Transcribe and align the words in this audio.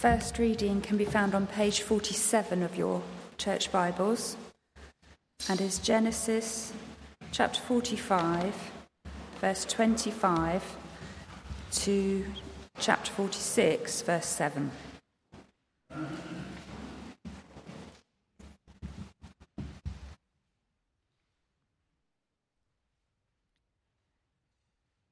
first 0.00 0.38
reading 0.38 0.80
can 0.80 0.96
be 0.96 1.04
found 1.04 1.34
on 1.34 1.46
page 1.46 1.82
47 1.82 2.62
of 2.62 2.74
your 2.74 3.02
church 3.36 3.70
Bibles 3.70 4.34
and 5.46 5.60
is 5.60 5.78
Genesis 5.78 6.72
chapter 7.32 7.60
45, 7.60 8.54
verse 9.42 9.66
25 9.66 10.64
to 11.72 12.24
chapter 12.78 13.12
46, 13.12 14.00
verse 14.00 14.24
7. 14.24 14.70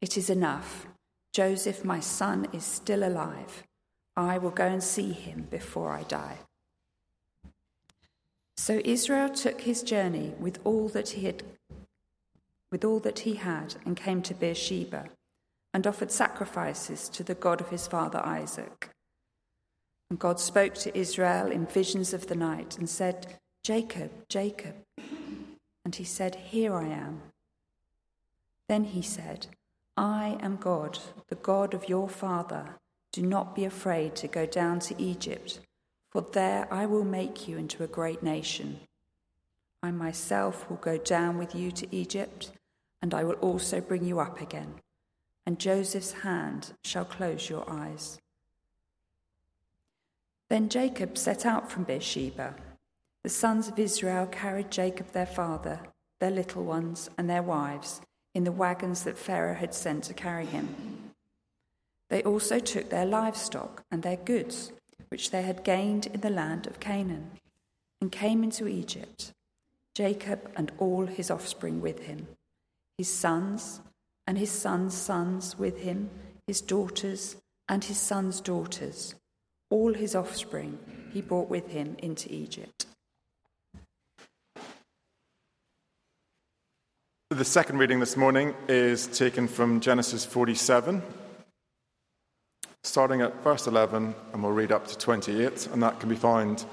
it 0.00 0.16
is 0.16 0.30
enough. 0.30 0.86
Joseph, 1.32 1.84
my 1.84 2.00
son, 2.00 2.48
is 2.52 2.64
still 2.64 3.04
alive. 3.04 3.64
I 4.16 4.38
will 4.38 4.50
go 4.50 4.66
and 4.66 4.82
see 4.82 5.12
him 5.12 5.46
before 5.50 5.92
I 5.92 6.02
die. 6.02 6.38
So 8.56 8.80
Israel 8.84 9.30
took 9.30 9.62
his 9.62 9.82
journey 9.82 10.34
with 10.38 10.58
all 10.64 10.88
that 10.88 11.10
he 11.10 11.24
had 11.24 11.42
with 12.70 12.84
all 12.84 13.00
that 13.00 13.20
he 13.20 13.34
had 13.34 13.74
and 13.84 13.96
came 13.96 14.22
to 14.22 14.34
Beersheba 14.34 15.08
and 15.74 15.86
offered 15.86 16.12
sacrifices 16.12 17.08
to 17.08 17.24
the 17.24 17.34
God 17.34 17.60
of 17.60 17.70
his 17.70 17.86
father 17.86 18.20
Isaac. 18.24 18.90
And 20.08 20.18
God 20.18 20.38
spoke 20.38 20.74
to 20.74 20.96
Israel 20.96 21.50
in 21.50 21.66
visions 21.66 22.12
of 22.12 22.26
the 22.26 22.34
night 22.34 22.78
and 22.78 22.88
said, 22.88 23.38
Jacob, 23.64 24.10
Jacob. 24.28 24.74
And 25.84 25.94
he 25.94 26.04
said, 26.04 26.34
Here 26.34 26.74
I 26.74 26.86
am. 26.86 27.22
Then 28.68 28.84
he 28.84 29.02
said, 29.02 29.46
I 30.00 30.38
am 30.40 30.56
God, 30.56 30.98
the 31.28 31.34
God 31.34 31.74
of 31.74 31.90
your 31.90 32.08
father. 32.08 32.76
Do 33.12 33.20
not 33.20 33.54
be 33.54 33.66
afraid 33.66 34.16
to 34.16 34.28
go 34.28 34.46
down 34.46 34.78
to 34.80 34.98
Egypt, 34.98 35.60
for 36.10 36.22
there 36.22 36.66
I 36.72 36.86
will 36.86 37.04
make 37.04 37.46
you 37.46 37.58
into 37.58 37.84
a 37.84 37.86
great 37.98 38.22
nation. 38.22 38.80
I 39.82 39.90
myself 39.90 40.70
will 40.70 40.78
go 40.78 40.96
down 40.96 41.36
with 41.36 41.54
you 41.54 41.70
to 41.72 41.94
Egypt, 41.94 42.50
and 43.02 43.12
I 43.12 43.24
will 43.24 43.34
also 43.42 43.82
bring 43.82 44.02
you 44.02 44.20
up 44.20 44.40
again, 44.40 44.76
and 45.44 45.58
Joseph's 45.58 46.12
hand 46.12 46.72
shall 46.82 47.04
close 47.04 47.50
your 47.50 47.70
eyes. 47.70 48.18
Then 50.48 50.70
Jacob 50.70 51.18
set 51.18 51.44
out 51.44 51.70
from 51.70 51.84
Beersheba. 51.84 52.54
The 53.22 53.28
sons 53.28 53.68
of 53.68 53.78
Israel 53.78 54.24
carried 54.24 54.70
Jacob 54.70 55.12
their 55.12 55.26
father, 55.26 55.80
their 56.20 56.30
little 56.30 56.64
ones, 56.64 57.10
and 57.18 57.28
their 57.28 57.42
wives 57.42 58.00
in 58.34 58.44
the 58.44 58.52
wagons 58.52 59.04
that 59.04 59.18
Pharaoh 59.18 59.54
had 59.54 59.74
sent 59.74 60.04
to 60.04 60.14
carry 60.14 60.46
him. 60.46 60.74
They 62.08 62.22
also 62.22 62.58
took 62.58 62.90
their 62.90 63.06
livestock 63.06 63.84
and 63.90 64.02
their 64.02 64.16
goods, 64.16 64.72
which 65.08 65.30
they 65.30 65.42
had 65.42 65.64
gained 65.64 66.06
in 66.06 66.20
the 66.20 66.30
land 66.30 66.66
of 66.66 66.80
Canaan, 66.80 67.30
and 68.00 68.10
came 68.12 68.42
into 68.42 68.66
Egypt, 68.66 69.32
Jacob 69.94 70.50
and 70.56 70.72
all 70.78 71.06
his 71.06 71.30
offspring 71.30 71.80
with 71.80 72.00
him, 72.00 72.28
his 72.98 73.08
sons 73.08 73.80
and 74.26 74.38
his 74.38 74.50
sons' 74.50 74.94
sons 74.94 75.58
with 75.58 75.78
him, 75.78 76.10
his 76.46 76.60
daughters 76.60 77.36
and 77.68 77.84
his 77.84 77.98
sons' 77.98 78.40
daughters, 78.40 79.14
all 79.70 79.94
his 79.94 80.14
offspring 80.14 80.78
he 81.12 81.20
brought 81.20 81.48
with 81.48 81.68
him 81.68 81.96
into 81.98 82.32
Egypt. 82.32 82.86
The 87.32 87.44
second 87.44 87.78
reading 87.78 88.00
this 88.00 88.16
morning 88.16 88.56
is 88.66 89.06
taken 89.06 89.46
from 89.46 89.78
Genesis 89.78 90.24
47, 90.24 91.00
starting 92.82 93.20
at 93.20 93.44
verse 93.44 93.68
11, 93.68 94.16
and 94.32 94.42
we'll 94.42 94.50
read 94.50 94.72
up 94.72 94.88
to 94.88 94.98
28, 94.98 95.68
and 95.68 95.80
that 95.80 96.00
can 96.00 96.08
be 96.08 96.16
found 96.16 96.64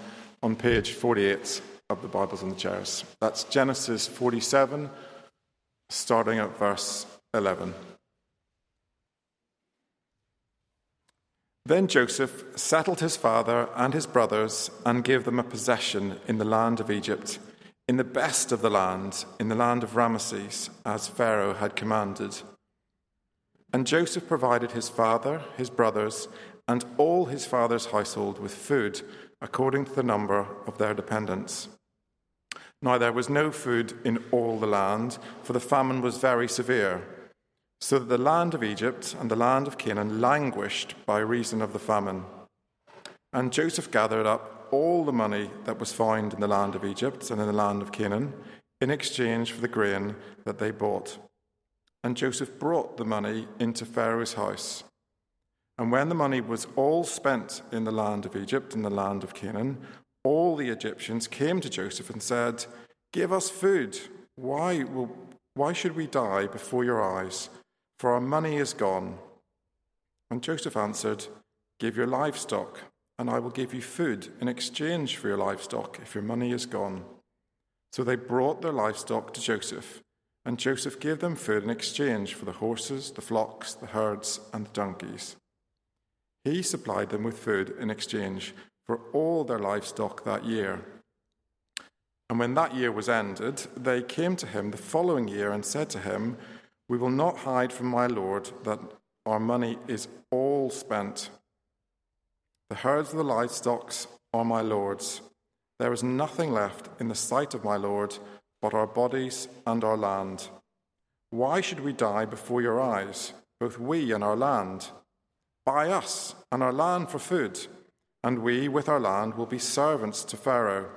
on 0.41 0.55
page 0.55 0.93
48 0.93 1.61
of 1.91 2.01
the 2.01 2.07
Bibles 2.07 2.41
on 2.41 2.49
the 2.49 2.55
chairs. 2.55 3.05
That's 3.21 3.43
Genesis 3.43 4.07
47, 4.07 4.89
starting 5.89 6.39
at 6.39 6.57
verse 6.57 7.05
11. 7.35 7.75
Then 11.67 11.87
Joseph 11.87 12.45
settled 12.55 13.01
his 13.01 13.15
father 13.15 13.69
and 13.75 13.93
his 13.93 14.07
brothers 14.07 14.71
and 14.87 15.03
gave 15.03 15.23
them 15.23 15.37
a 15.37 15.43
possession 15.43 16.19
in 16.27 16.39
the 16.39 16.45
land 16.45 16.79
of 16.79 16.89
Egypt 16.89 17.37
in 17.87 17.97
the 17.97 18.03
best 18.03 18.51
of 18.51 18.61
the 18.61 18.69
land, 18.69 19.25
in 19.39 19.47
the 19.47 19.55
land 19.55 19.83
of 19.83 19.95
Ramesses, 19.95 20.69
as 20.85 21.07
Pharaoh 21.07 21.53
had 21.53 21.75
commanded. 21.75 22.41
And 23.71 23.87
Joseph 23.87 24.27
provided 24.27 24.71
his 24.71 24.89
father, 24.89 25.41
his 25.55 25.69
brothers, 25.69 26.27
and 26.67 26.83
all 26.97 27.25
his 27.25 27.45
father's 27.45 27.87
household 27.87 28.39
with 28.39 28.53
food 28.53 29.01
according 29.41 29.85
to 29.85 29.93
the 29.93 30.03
number 30.03 30.47
of 30.65 30.77
their 30.77 30.93
dependents. 30.93 31.69
Now 32.81 32.97
there 32.97 33.13
was 33.13 33.29
no 33.29 33.51
food 33.51 33.93
in 34.03 34.23
all 34.31 34.59
the 34.59 34.67
land, 34.67 35.17
for 35.43 35.53
the 35.53 35.59
famine 35.59 36.01
was 36.01 36.17
very 36.17 36.47
severe, 36.47 37.03
so 37.79 37.99
that 37.99 38.09
the 38.09 38.17
land 38.17 38.53
of 38.53 38.63
Egypt 38.63 39.15
and 39.19 39.31
the 39.31 39.35
land 39.35 39.67
of 39.67 39.77
Canaan 39.77 40.21
languished 40.21 40.95
by 41.05 41.19
reason 41.19 41.61
of 41.61 41.73
the 41.73 41.79
famine. 41.79 42.25
And 43.33 43.53
Joseph 43.53 43.91
gathered 43.91 44.25
up 44.25 44.56
all 44.71 45.05
the 45.05 45.13
money 45.13 45.49
that 45.65 45.79
was 45.79 45.93
found 45.93 46.33
in 46.33 46.39
the 46.39 46.47
land 46.47 46.75
of 46.75 46.85
Egypt 46.85 47.29
and 47.31 47.39
in 47.39 47.47
the 47.47 47.53
land 47.53 47.81
of 47.81 47.91
Canaan 47.91 48.33
in 48.79 48.89
exchange 48.89 49.51
for 49.51 49.61
the 49.61 49.67
grain 49.67 50.15
that 50.45 50.59
they 50.59 50.71
bought. 50.71 51.17
And 52.03 52.15
Joseph 52.15 52.59
brought 52.59 52.97
the 52.97 53.05
money 53.05 53.47
into 53.59 53.85
Pharaoh's 53.85 54.33
house. 54.33 54.83
And 55.77 55.91
when 55.91 56.09
the 56.09 56.15
money 56.15 56.41
was 56.41 56.67
all 56.75 57.03
spent 57.03 57.61
in 57.71 57.83
the 57.83 57.91
land 57.91 58.25
of 58.25 58.35
Egypt 58.35 58.73
and 58.75 58.83
the 58.83 58.89
land 58.89 59.23
of 59.23 59.33
Canaan, 59.33 59.77
all 60.23 60.55
the 60.55 60.69
Egyptians 60.69 61.27
came 61.27 61.61
to 61.61 61.69
Joseph 61.69 62.09
and 62.09 62.21
said, 62.21 62.65
Give 63.13 63.31
us 63.31 63.49
food. 63.49 63.99
Why, 64.35 64.83
will, 64.83 65.15
why 65.53 65.73
should 65.73 65.95
we 65.95 66.07
die 66.07 66.47
before 66.47 66.83
your 66.83 67.01
eyes? 67.01 67.49
For 67.99 68.13
our 68.13 68.21
money 68.21 68.57
is 68.57 68.73
gone. 68.73 69.17
And 70.29 70.43
Joseph 70.43 70.77
answered, 70.77 71.25
Give 71.79 71.95
your 71.95 72.07
livestock 72.07 72.81
and 73.19 73.29
I 73.29 73.39
will 73.39 73.49
give 73.49 73.73
you 73.73 73.81
food 73.81 74.29
in 74.39 74.47
exchange 74.47 75.17
for 75.17 75.27
your 75.27 75.37
livestock 75.37 75.99
if 76.01 76.13
your 76.13 76.23
money 76.23 76.51
is 76.51 76.65
gone. 76.65 77.03
So 77.91 78.03
they 78.03 78.15
brought 78.15 78.61
their 78.61 78.71
livestock 78.71 79.33
to 79.33 79.41
Joseph, 79.41 80.03
and 80.45 80.59
Joseph 80.59 80.99
gave 80.99 81.19
them 81.19 81.35
food 81.35 81.63
in 81.63 81.69
exchange 81.69 82.35
for 82.35 82.45
the 82.45 82.51
horses, 82.53 83.11
the 83.11 83.21
flocks, 83.21 83.73
the 83.73 83.87
herds, 83.87 84.39
and 84.53 84.65
the 84.65 84.71
donkeys. 84.71 85.35
He 86.43 86.61
supplied 86.61 87.09
them 87.09 87.23
with 87.23 87.39
food 87.39 87.75
in 87.79 87.89
exchange 87.89 88.53
for 88.85 89.01
all 89.13 89.43
their 89.43 89.59
livestock 89.59 90.23
that 90.23 90.45
year. 90.45 90.85
And 92.29 92.39
when 92.39 92.53
that 92.53 92.75
year 92.75 92.91
was 92.91 93.09
ended, 93.09 93.65
they 93.75 94.01
came 94.01 94.35
to 94.37 94.47
him 94.47 94.71
the 94.71 94.77
following 94.77 95.27
year 95.27 95.51
and 95.51 95.65
said 95.65 95.89
to 95.91 95.99
him, 95.99 96.37
We 96.87 96.97
will 96.97 97.09
not 97.09 97.37
hide 97.37 97.73
from 97.73 97.87
my 97.87 98.07
Lord 98.07 98.51
that 98.63 98.79
our 99.25 99.39
money 99.39 99.77
is 99.87 100.07
all 100.31 100.69
spent 100.69 101.29
the 102.69 102.75
herds 102.75 103.11
of 103.11 103.17
the 103.17 103.23
livestock 103.23 103.93
are 104.33 104.45
my 104.45 104.61
Lord's. 104.61 105.21
There 105.79 105.93
is 105.93 106.03
nothing 106.03 106.51
left 106.51 106.89
in 106.99 107.07
the 107.07 107.15
sight 107.15 107.53
of 107.53 107.63
my 107.63 107.77
Lord 107.77 108.17
but 108.61 108.73
our 108.73 108.87
bodies 108.87 109.47
and 109.65 109.83
our 109.83 109.97
land. 109.97 110.49
Why 111.29 111.61
should 111.61 111.81
we 111.81 111.93
die 111.93 112.25
before 112.25 112.61
your 112.61 112.81
eyes, 112.81 113.33
both 113.59 113.79
we 113.79 114.11
and 114.11 114.23
our 114.23 114.35
land? 114.35 114.89
Buy 115.65 115.89
us 115.89 116.35
and 116.51 116.63
our 116.63 116.73
land 116.73 117.09
for 117.09 117.19
food, 117.19 117.67
and 118.23 118.39
we 118.39 118.67
with 118.67 118.89
our 118.89 118.99
land 118.99 119.35
will 119.35 119.45
be 119.45 119.59
servants 119.59 120.23
to 120.25 120.37
Pharaoh. 120.37 120.89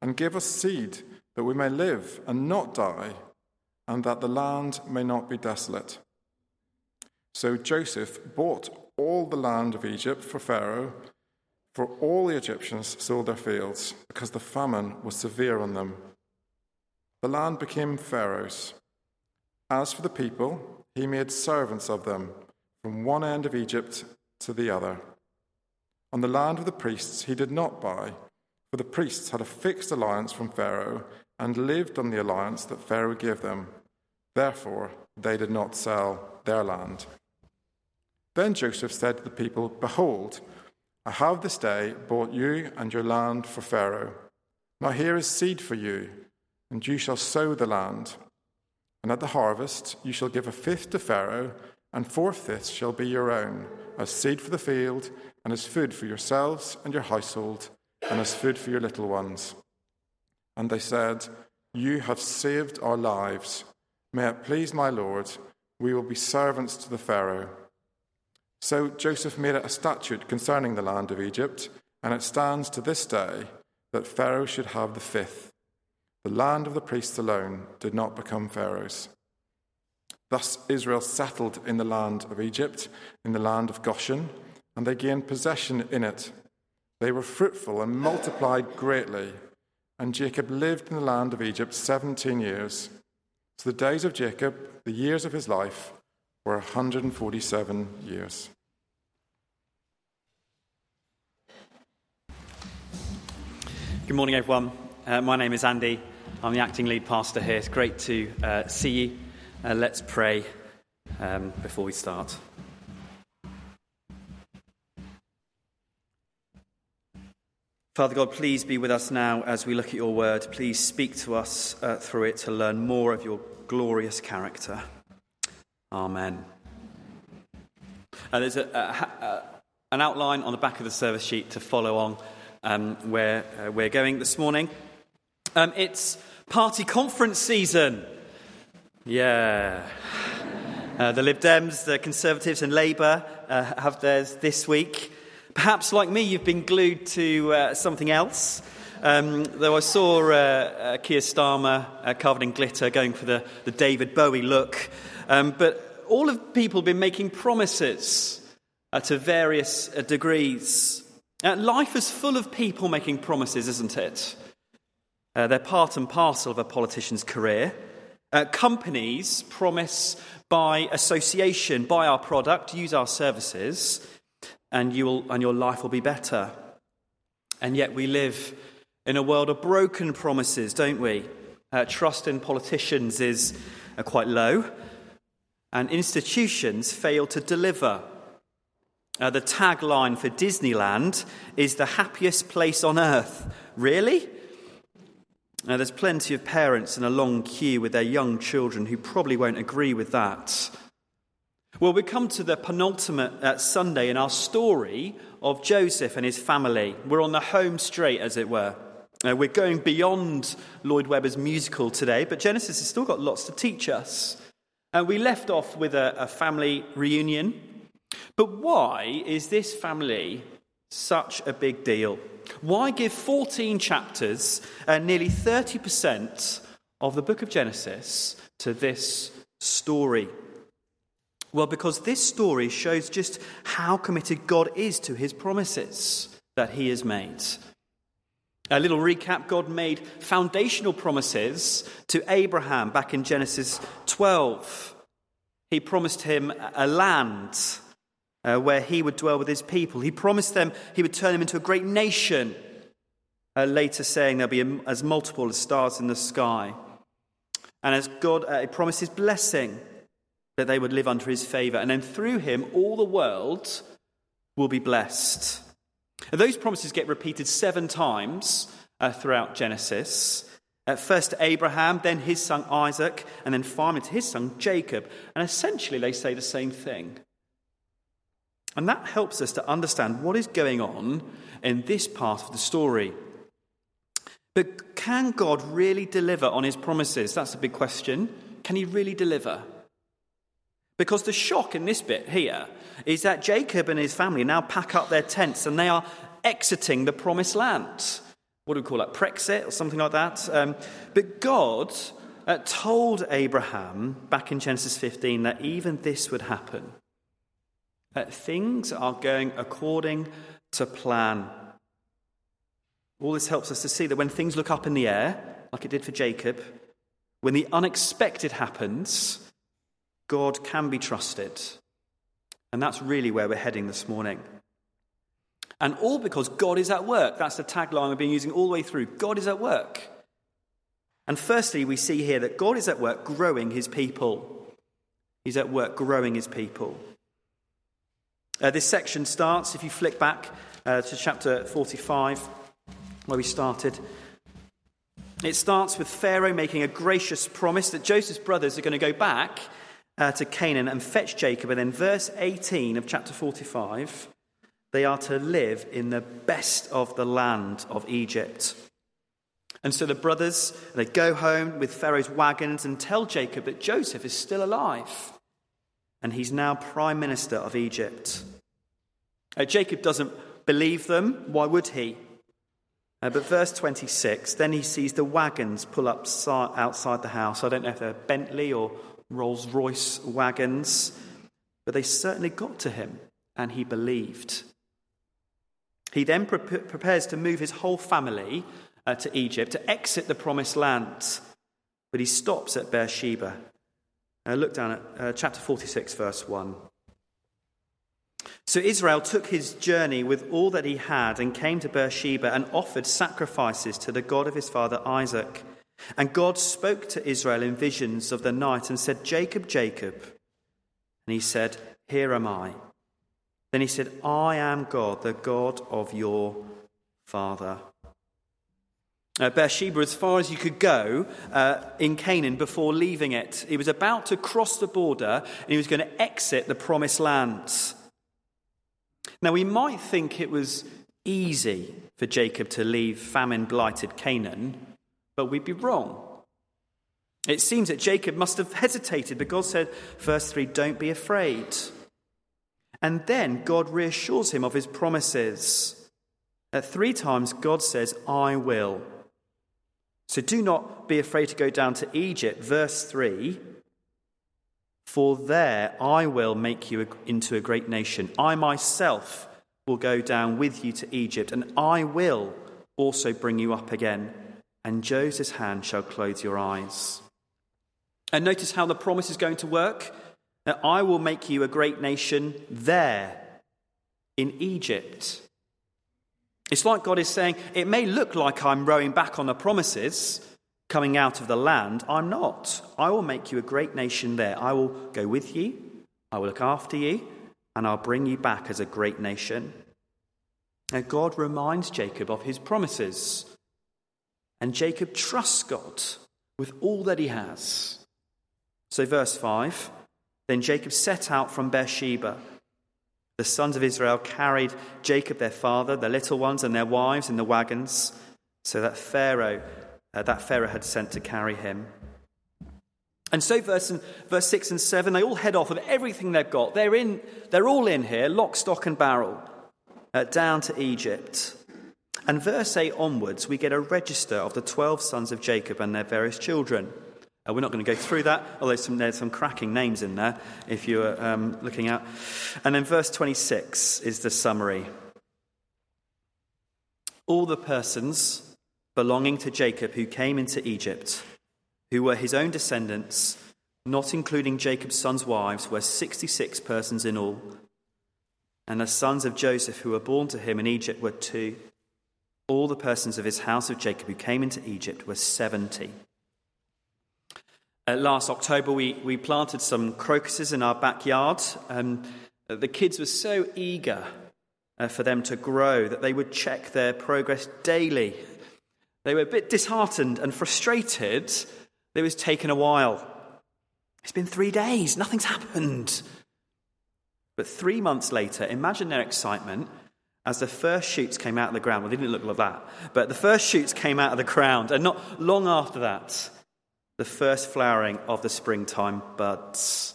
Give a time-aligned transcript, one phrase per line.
[0.00, 0.98] And give us seed
[1.36, 3.12] that we may live and not die,
[3.86, 5.98] and that the land may not be desolate.
[7.34, 10.92] So Joseph bought all the land of Egypt for Pharaoh,
[11.74, 15.96] for all the Egyptians sold their fields, because the famine was severe on them.
[17.22, 18.74] The land became Pharaoh's.
[19.70, 22.32] As for the people, he made servants of them
[22.82, 24.04] from one end of Egypt
[24.40, 25.00] to the other.
[26.12, 28.12] On the land of the priests he did not buy,
[28.70, 31.04] for the priests had a fixed alliance from Pharaoh
[31.38, 33.68] and lived on the alliance that Pharaoh gave them.
[34.34, 37.06] Therefore, they did not sell their land.
[38.38, 40.42] Then Joseph said to the people, Behold,
[41.04, 44.14] I have this day bought you and your land for Pharaoh.
[44.80, 46.08] Now here is seed for you,
[46.70, 48.14] and you shall sow the land.
[49.02, 51.50] And at the harvest you shall give a fifth to Pharaoh,
[51.92, 53.66] and four fifths shall be your own,
[53.98, 55.10] as seed for the field,
[55.44, 57.70] and as food for yourselves and your household,
[58.08, 59.56] and as food for your little ones.
[60.56, 61.26] And they said,
[61.74, 63.64] You have saved our lives.
[64.12, 65.28] May it please my Lord,
[65.80, 67.48] we will be servants to the Pharaoh.
[68.60, 71.68] So Joseph made a statute concerning the land of Egypt,
[72.02, 73.44] and it stands to this day
[73.92, 75.50] that Pharaoh should have the fifth.
[76.24, 79.08] The land of the priests alone did not become Pharaoh's.
[80.30, 82.88] Thus Israel settled in the land of Egypt,
[83.24, 84.28] in the land of Goshen,
[84.76, 86.32] and they gained possession in it.
[87.00, 89.32] They were fruitful and multiplied greatly.
[89.98, 92.90] And Jacob lived in the land of Egypt 17 years.
[93.58, 95.92] So the days of Jacob, the years of his life,
[96.48, 98.48] were 147 years.
[104.06, 104.72] Good morning, everyone.
[105.06, 106.00] Uh, my name is Andy.
[106.42, 107.56] I'm the acting lead pastor here.
[107.56, 109.18] It's great to uh, see you.
[109.62, 110.42] Uh, let's pray
[111.20, 112.34] um, before we start.
[117.94, 120.46] Father God, please be with us now as we look at your word.
[120.50, 124.82] Please speak to us uh, through it to learn more of your glorious character.
[125.90, 126.44] Amen.
[128.30, 129.42] Uh, there's a, a, a,
[129.90, 132.18] an outline on the back of the service sheet to follow on
[132.62, 134.68] um, where uh, we're going this morning.
[135.56, 136.18] Um, it's
[136.50, 138.04] party conference season.
[139.06, 139.82] Yeah.
[140.98, 145.10] Uh, the Lib Dems, the Conservatives, and Labour uh, have theirs this week.
[145.54, 148.60] Perhaps, like me, you've been glued to uh, something else.
[149.00, 154.14] Um, though I saw uh, Keir Starmer covered in glitter going for the, the David
[154.14, 154.90] Bowie look.
[155.28, 158.40] Um, but all of people have been making promises
[158.92, 161.04] uh, to various uh, degrees.
[161.44, 164.34] Uh, life is full of people making promises, isn't it?
[165.34, 167.72] they're part and parcel of a politician's career.
[168.50, 170.16] companies promise
[170.48, 174.04] by association, buy our product, use our services,
[174.72, 176.50] and, you will, and your life will be better.
[177.60, 178.52] And yet we live
[179.06, 181.24] in a world of broken promises, don't we?
[181.70, 183.56] Uh, trust in politicians is
[183.96, 184.64] uh, quite low
[185.72, 188.02] and institutions fail to deliver.
[189.20, 191.24] Uh, the tagline for Disneyland
[191.56, 193.52] is the happiest place on earth.
[193.76, 194.28] Really?
[195.64, 199.36] Now, there's plenty of parents in a long queue with their young children who probably
[199.36, 200.70] won't agree with that.
[201.80, 206.38] Well, we come to the penultimate uh, Sunday in our story of Joseph and his
[206.38, 206.96] family.
[207.06, 208.74] We're on the home straight, as it were.
[209.24, 210.54] Uh, we're going beyond
[210.84, 214.40] Lloyd Webber's musical today, but Genesis has still got lots to teach us.
[214.92, 217.60] And we left off with a, a family reunion.
[218.36, 220.42] But why is this family
[220.90, 222.18] such a big deal?
[222.62, 226.60] Why give 14 chapters and nearly 30%
[227.00, 229.30] of the book of Genesis to this
[229.60, 230.28] story?
[231.52, 236.88] Well, because this story shows just how committed God is to his promises that he
[236.88, 237.42] has made.
[238.70, 244.94] A little recap God made foundational promises to Abraham back in Genesis 12.
[245.70, 247.58] He promised him a land
[248.44, 250.00] uh, where he would dwell with his people.
[250.00, 252.54] He promised them he would turn them into a great nation,
[253.56, 256.74] uh, later saying they'll be as multiple as stars in the sky.
[257.82, 259.78] And as God uh, promised his blessing,
[260.58, 261.78] that they would live under his favor.
[261.78, 263.82] And then through him, all the world
[264.56, 265.62] will be blessed.
[266.32, 268.68] And those promises get repeated seven times
[269.00, 270.44] uh, throughout Genesis.
[270.86, 275.08] At first to Abraham, then his son Isaac, and then finally to his son Jacob.
[275.34, 277.18] And essentially, they say the same thing.
[278.76, 281.22] And that helps us to understand what is going on
[281.62, 283.12] in this part of the story.
[284.54, 287.34] But can God really deliver on his promises?
[287.34, 288.28] That's a big question.
[288.64, 289.62] Can he really deliver?
[290.98, 292.66] Because the shock in this bit here
[293.06, 296.04] is that Jacob and his family now pack up their tents and they are
[296.42, 298.20] exiting the promised land.
[298.64, 299.14] What do we call that?
[299.14, 300.48] Brexit or something like that?
[300.52, 300.76] Um,
[301.14, 301.94] but God
[302.46, 306.92] uh, told Abraham back in Genesis 15 that even this would happen.
[308.30, 310.26] Things are going according
[310.72, 311.48] to plan.
[313.20, 315.40] All this helps us to see that when things look up in the air,
[315.72, 316.60] like it did for Jacob,
[317.42, 319.47] when the unexpected happens,
[320.28, 321.60] God can be trusted.
[322.72, 324.40] And that's really where we're heading this morning.
[325.80, 327.38] And all because God is at work.
[327.38, 329.06] That's the tagline we've been using all the way through.
[329.06, 330.02] God is at work.
[331.26, 334.66] And firstly, we see here that God is at work growing his people.
[335.44, 336.98] He's at work growing his people.
[338.60, 340.48] Uh, this section starts, if you flick back
[340.84, 342.40] uh, to chapter 45,
[343.26, 343.98] where we started.
[345.44, 349.12] It starts with Pharaoh making a gracious promise that Joseph's brothers are going to go
[349.12, 349.60] back
[350.18, 351.70] uh, to Canaan and fetch Jacob.
[351.70, 354.28] And then, verse 18 of chapter 45,
[354.92, 358.74] they are to live in the best of the land of Egypt.
[359.84, 364.24] And so the brothers, they go home with Pharaoh's wagons and tell Jacob that Joseph
[364.24, 365.32] is still alive
[366.20, 368.42] and he's now prime minister of Egypt.
[369.56, 370.32] Uh, Jacob doesn't
[370.66, 371.44] believe them.
[371.46, 372.16] Why would he?
[373.22, 377.64] Uh, but verse 26 then he sees the wagons pull up outside the house.
[377.64, 378.92] I don't know if they're Bentley or
[379.30, 381.12] Rolls Royce wagons,
[381.84, 383.18] but they certainly got to him
[383.56, 384.62] and he believed.
[386.12, 388.64] He then pre- prepares to move his whole family
[389.06, 391.40] uh, to Egypt to exit the promised land,
[392.10, 393.56] but he stops at Beersheba.
[394.46, 396.74] Uh, look down at uh, chapter 46, verse 1.
[398.66, 402.66] So Israel took his journey with all that he had and came to Beersheba and
[402.72, 405.64] offered sacrifices to the God of his father Isaac.
[406.16, 410.14] And God spoke to Israel in visions of the night and said, Jacob, Jacob.
[411.26, 411.76] And he said,
[412.08, 412.74] Here am I.
[413.72, 416.64] Then he said, I am God, the God of your
[417.26, 417.78] father.
[419.38, 423.66] Uh, Beersheba, as far as you could go uh, in Canaan before leaving it.
[423.68, 427.20] He was about to cross the border and he was going to exit the promised
[427.20, 427.72] land.
[429.40, 430.84] Now, we might think it was
[431.24, 434.74] easy for Jacob to leave famine blighted Canaan,
[435.38, 436.20] but we'd be wrong.
[437.46, 441.76] It seems that Jacob must have hesitated, but God said, verse 3, don't be afraid.
[443.00, 446.10] And then God reassures him of his promises.
[446.72, 449.00] At three times, God says, I will.
[450.26, 452.60] So do not be afraid to go down to Egypt.
[452.60, 453.60] Verse 3
[455.06, 458.32] For there I will make you into a great nation.
[458.36, 459.48] I myself
[459.86, 462.54] will go down with you to Egypt, and I will
[462.96, 464.34] also bring you up again,
[464.84, 467.22] and Joseph's hand shall clothe your eyes.
[468.32, 470.14] And notice how the promise is going to work.
[470.66, 473.40] That I will make you a great nation there
[474.36, 475.40] in Egypt.
[476.70, 480.46] It's like God is saying, it may look like I'm rowing back on the promises
[480.90, 482.04] coming out of the land.
[482.08, 482.82] I'm not.
[482.98, 484.58] I will make you a great nation there.
[484.58, 485.74] I will go with you,
[486.32, 487.26] I will look after you,
[487.74, 489.72] and I'll bring you back as a great nation.
[490.92, 493.44] Now, God reminds Jacob of his promises,
[494.60, 496.02] and Jacob trusts God
[496.58, 498.04] with all that he has.
[498.90, 499.90] So, verse 5
[500.48, 502.38] Then Jacob set out from Beersheba
[503.38, 507.36] the sons of Israel carried Jacob, their father, their little ones, and their wives in
[507.36, 508.12] the wagons,
[508.64, 509.62] so that Pharaoh,
[510.12, 511.86] uh, that Pharaoh had sent to carry him.
[513.30, 513.92] And so, verse,
[514.28, 516.74] verse 6 and 7, they all head off with everything they've got.
[516.74, 519.40] They're, in, they're all in here, lock, stock, and barrel,
[520.12, 521.54] uh, down to Egypt.
[522.28, 525.94] And verse 8 onwards, we get a register of the 12 sons of Jacob and
[525.94, 526.92] their various children.
[527.48, 530.14] Uh, we're not going to go through that, although some, there's some cracking names in
[530.14, 532.04] there if you're um, looking out.
[532.64, 534.84] And then verse 26 is the summary.
[537.26, 538.54] All the persons
[538.94, 541.22] belonging to Jacob who came into Egypt,
[541.90, 543.38] who were his own descendants,
[543.86, 547.40] not including Jacob's sons' wives, were 66 persons in all.
[548.66, 551.56] And the sons of Joseph who were born to him in Egypt were two.
[552.48, 555.90] All the persons of his house of Jacob who came into Egypt were 70.
[557.86, 561.40] Uh, last October, we, we planted some crocuses in our backyard.
[561.68, 562.06] and
[562.48, 564.04] the kids were so eager
[564.78, 568.14] uh, for them to grow that they would check their progress daily.
[569.04, 571.32] They were a bit disheartened and frustrated.
[571.94, 573.06] It was taken a while.
[574.02, 576.02] It's been three days, nothing's happened.
[577.36, 579.68] But three months later, imagine their excitement
[580.28, 581.82] as the first shoots came out of the ground.
[581.82, 584.70] Well, they didn't look like that, but the first shoots came out of the ground,
[584.70, 586.28] and not long after that,
[586.98, 589.94] the first flowering of the springtime buds.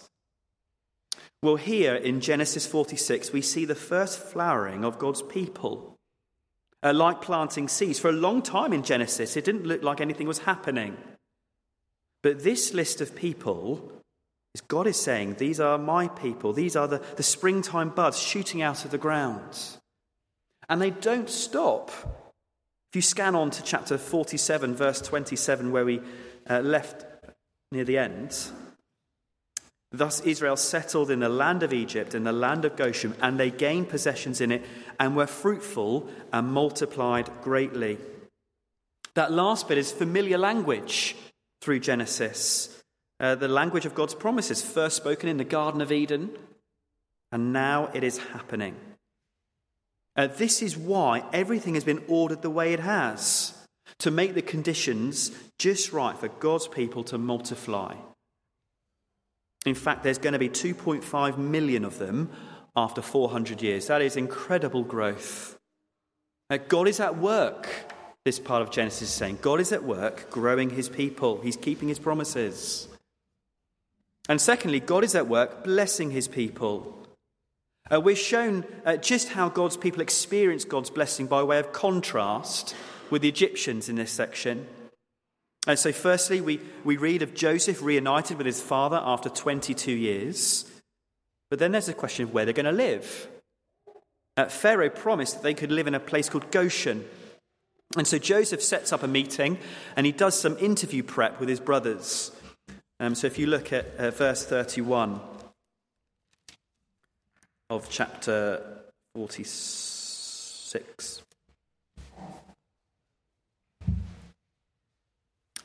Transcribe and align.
Well, 1.44 1.58
here 1.58 1.94
in 1.94 2.20
Genesis 2.20 2.66
46, 2.66 3.32
we 3.32 3.44
see 3.44 3.66
the 3.66 3.76
first 3.76 4.18
flowering 4.18 4.84
of 4.84 4.98
God's 4.98 5.22
people. 5.22 5.96
Uh, 6.82 6.94
like 6.94 7.22
planting 7.22 7.68
seeds. 7.68 8.00
For 8.00 8.10
a 8.10 8.14
long 8.14 8.42
time 8.42 8.74
in 8.74 8.82
Genesis, 8.82 9.38
it 9.38 9.46
didn't 9.46 9.68
look 9.68 9.84
like 9.84 10.02
anything 10.02 10.28
was 10.28 10.40
happening. 10.40 10.98
But 12.24 12.44
this 12.44 12.74
list 12.74 13.02
of 13.02 13.16
people, 13.16 14.02
is 14.56 14.62
God 14.62 14.88
is 14.88 15.00
saying, 15.00 15.36
These 15.36 15.60
are 15.60 15.78
my 15.78 16.08
people. 16.08 16.54
These 16.54 16.76
are 16.76 16.88
the, 16.88 17.04
the 17.18 17.24
springtime 17.24 17.90
buds 17.90 18.20
shooting 18.20 18.62
out 18.64 18.84
of 18.84 18.92
the 18.92 18.98
ground. 18.98 19.78
And 20.70 20.82
they 20.82 20.92
don't 20.92 21.30
stop. 21.30 21.92
If 22.92 22.96
you 22.96 23.02
scan 23.02 23.36
on 23.36 23.50
to 23.52 23.64
chapter 23.64 23.98
47, 23.98 24.76
verse 24.76 25.02
27, 25.02 25.72
where 25.72 25.86
we 25.86 26.02
uh, 26.50 26.60
left 26.60 27.06
near 27.72 27.84
the 27.84 27.98
end, 27.98 28.38
Thus, 29.94 30.22
Israel 30.22 30.58
settled 30.58 31.12
in 31.12 31.20
the 31.20 31.30
land 31.30 31.62
of 31.62 31.72
Egypt, 31.72 32.16
in 32.16 32.24
the 32.24 32.32
land 32.32 32.66
of 32.66 32.76
Goshen, 32.76 33.14
and 33.22 33.40
they 33.40 33.52
gained 33.52 33.90
possessions 33.90 34.42
in 34.42 34.52
it 34.52 34.66
and 35.00 35.16
were 35.16 35.28
fruitful 35.28 36.10
and 36.32 36.48
multiplied 36.48 37.30
greatly. 37.44 38.00
That 39.14 39.32
last 39.32 39.68
bit 39.68 39.78
is 39.78 39.92
familiar 39.92 40.40
language 40.40 41.16
through 41.62 41.82
Genesis. 41.82 42.84
Uh, 43.20 43.36
the 43.36 43.48
language 43.48 43.86
of 43.86 43.94
God's 43.94 44.16
promises, 44.16 44.64
first 44.64 44.98
spoken 44.98 45.30
in 45.30 45.38
the 45.38 45.44
Garden 45.44 45.80
of 45.80 45.92
Eden, 45.92 46.32
and 47.32 47.54
now 47.54 47.92
it 47.94 48.04
is 48.04 48.18
happening. 48.18 48.76
Uh, 50.16 50.28
this 50.28 50.62
is 50.62 50.78
why 50.78 51.24
everything 51.34 51.74
has 51.74 51.84
been 51.84 52.04
ordered 52.08 52.42
the 52.42 52.50
way 52.50 52.74
it 52.74 52.80
has 52.80 53.54
to 54.00 54.12
make 54.12 54.34
the 54.34 54.42
conditions 54.42 55.32
just 55.58 55.92
right 55.92 56.18
for 56.18 56.28
God's 56.28 56.68
people 56.68 57.04
to 57.06 57.18
multiply. 57.18 57.96
In 59.66 59.76
fact, 59.76 60.04
there's 60.04 60.18
going 60.18 60.34
to 60.34 60.40
be 60.40 60.50
2.5 60.50 61.38
million 61.38 61.86
of 61.86 61.98
them 61.98 62.32
after 62.76 63.02
400 63.02 63.62
years. 63.62 63.88
That 63.88 64.02
is 64.02 64.18
incredible 64.18 64.84
growth. 64.84 65.58
Uh, 66.50 66.58
God 66.58 66.88
is 66.88 67.00
at 67.00 67.18
work, 67.18 67.70
this 68.26 68.40
part 68.40 68.62
of 68.62 68.72
Genesis 68.72 69.04
is 69.04 69.10
saying. 69.10 69.40
God 69.42 69.60
is 69.60 69.72
at 69.72 69.84
work 69.84 70.30
growing 70.30 70.70
his 70.70 70.90
people, 70.90 71.40
he's 71.42 71.58
keeping 71.58 71.88
his 71.88 72.00
promises. 72.00 72.88
And 74.30 74.40
secondly, 74.40 74.80
God 74.80 75.04
is 75.04 75.16
at 75.16 75.28
work 75.28 75.64
blessing 75.64 76.12
his 76.12 76.28
people. 76.28 77.03
Uh, 77.94 78.00
we're 78.00 78.16
shown 78.16 78.66
uh, 78.86 78.98
just 78.98 79.30
how 79.30 79.50
God's 79.50 79.78
people 79.78 80.02
experience 80.02 80.66
God's 80.66 80.90
blessing 80.90 81.28
by 81.28 81.44
way 81.44 81.60
of 81.60 81.74
contrast 81.74 82.76
with 83.12 83.22
the 83.22 83.30
Egyptians 83.30 83.88
in 83.88 83.98
this 83.98 84.10
section. 84.10 84.66
And 85.68 85.78
so, 85.78 85.92
firstly, 85.92 86.42
we, 86.42 86.60
we 86.84 86.98
read 86.98 87.22
of 87.22 87.36
Joseph 87.36 87.84
reunited 87.84 88.38
with 88.38 88.48
his 88.48 88.62
father 88.62 89.00
after 89.04 89.30
22 89.30 89.92
years. 89.92 90.66
But 91.52 91.60
then 91.60 91.72
there's 91.72 91.90
a 91.90 91.94
question 91.94 92.24
of 92.24 92.34
where 92.34 92.46
they're 92.46 92.54
going 92.54 92.66
to 92.66 92.72
live. 92.72 93.28
Uh, 94.38 94.46
Pharaoh 94.46 94.90
promised 94.90 95.36
that 95.36 95.44
they 95.44 95.54
could 95.54 95.72
live 95.72 95.86
in 95.86 95.94
a 95.94 96.00
place 96.00 96.30
called 96.30 96.50
Goshen. 96.50 97.06
And 97.96 98.08
so 98.08 98.18
Joseph 98.18 98.64
sets 98.64 98.92
up 98.92 99.04
a 99.04 99.08
meeting 99.08 99.60
and 99.96 100.08
he 100.08 100.12
does 100.12 100.40
some 100.40 100.58
interview 100.58 101.04
prep 101.04 101.40
with 101.40 101.48
his 101.48 101.60
brothers. 101.60 102.32
Um, 103.00 103.14
so 103.14 103.28
if 103.28 103.38
you 103.38 103.46
look 103.46 103.72
at 103.72 103.86
uh, 104.00 104.10
verse 104.10 104.44
31 104.48 105.22
of 107.70 107.90
chapter 107.90 108.82
46. 109.16 111.24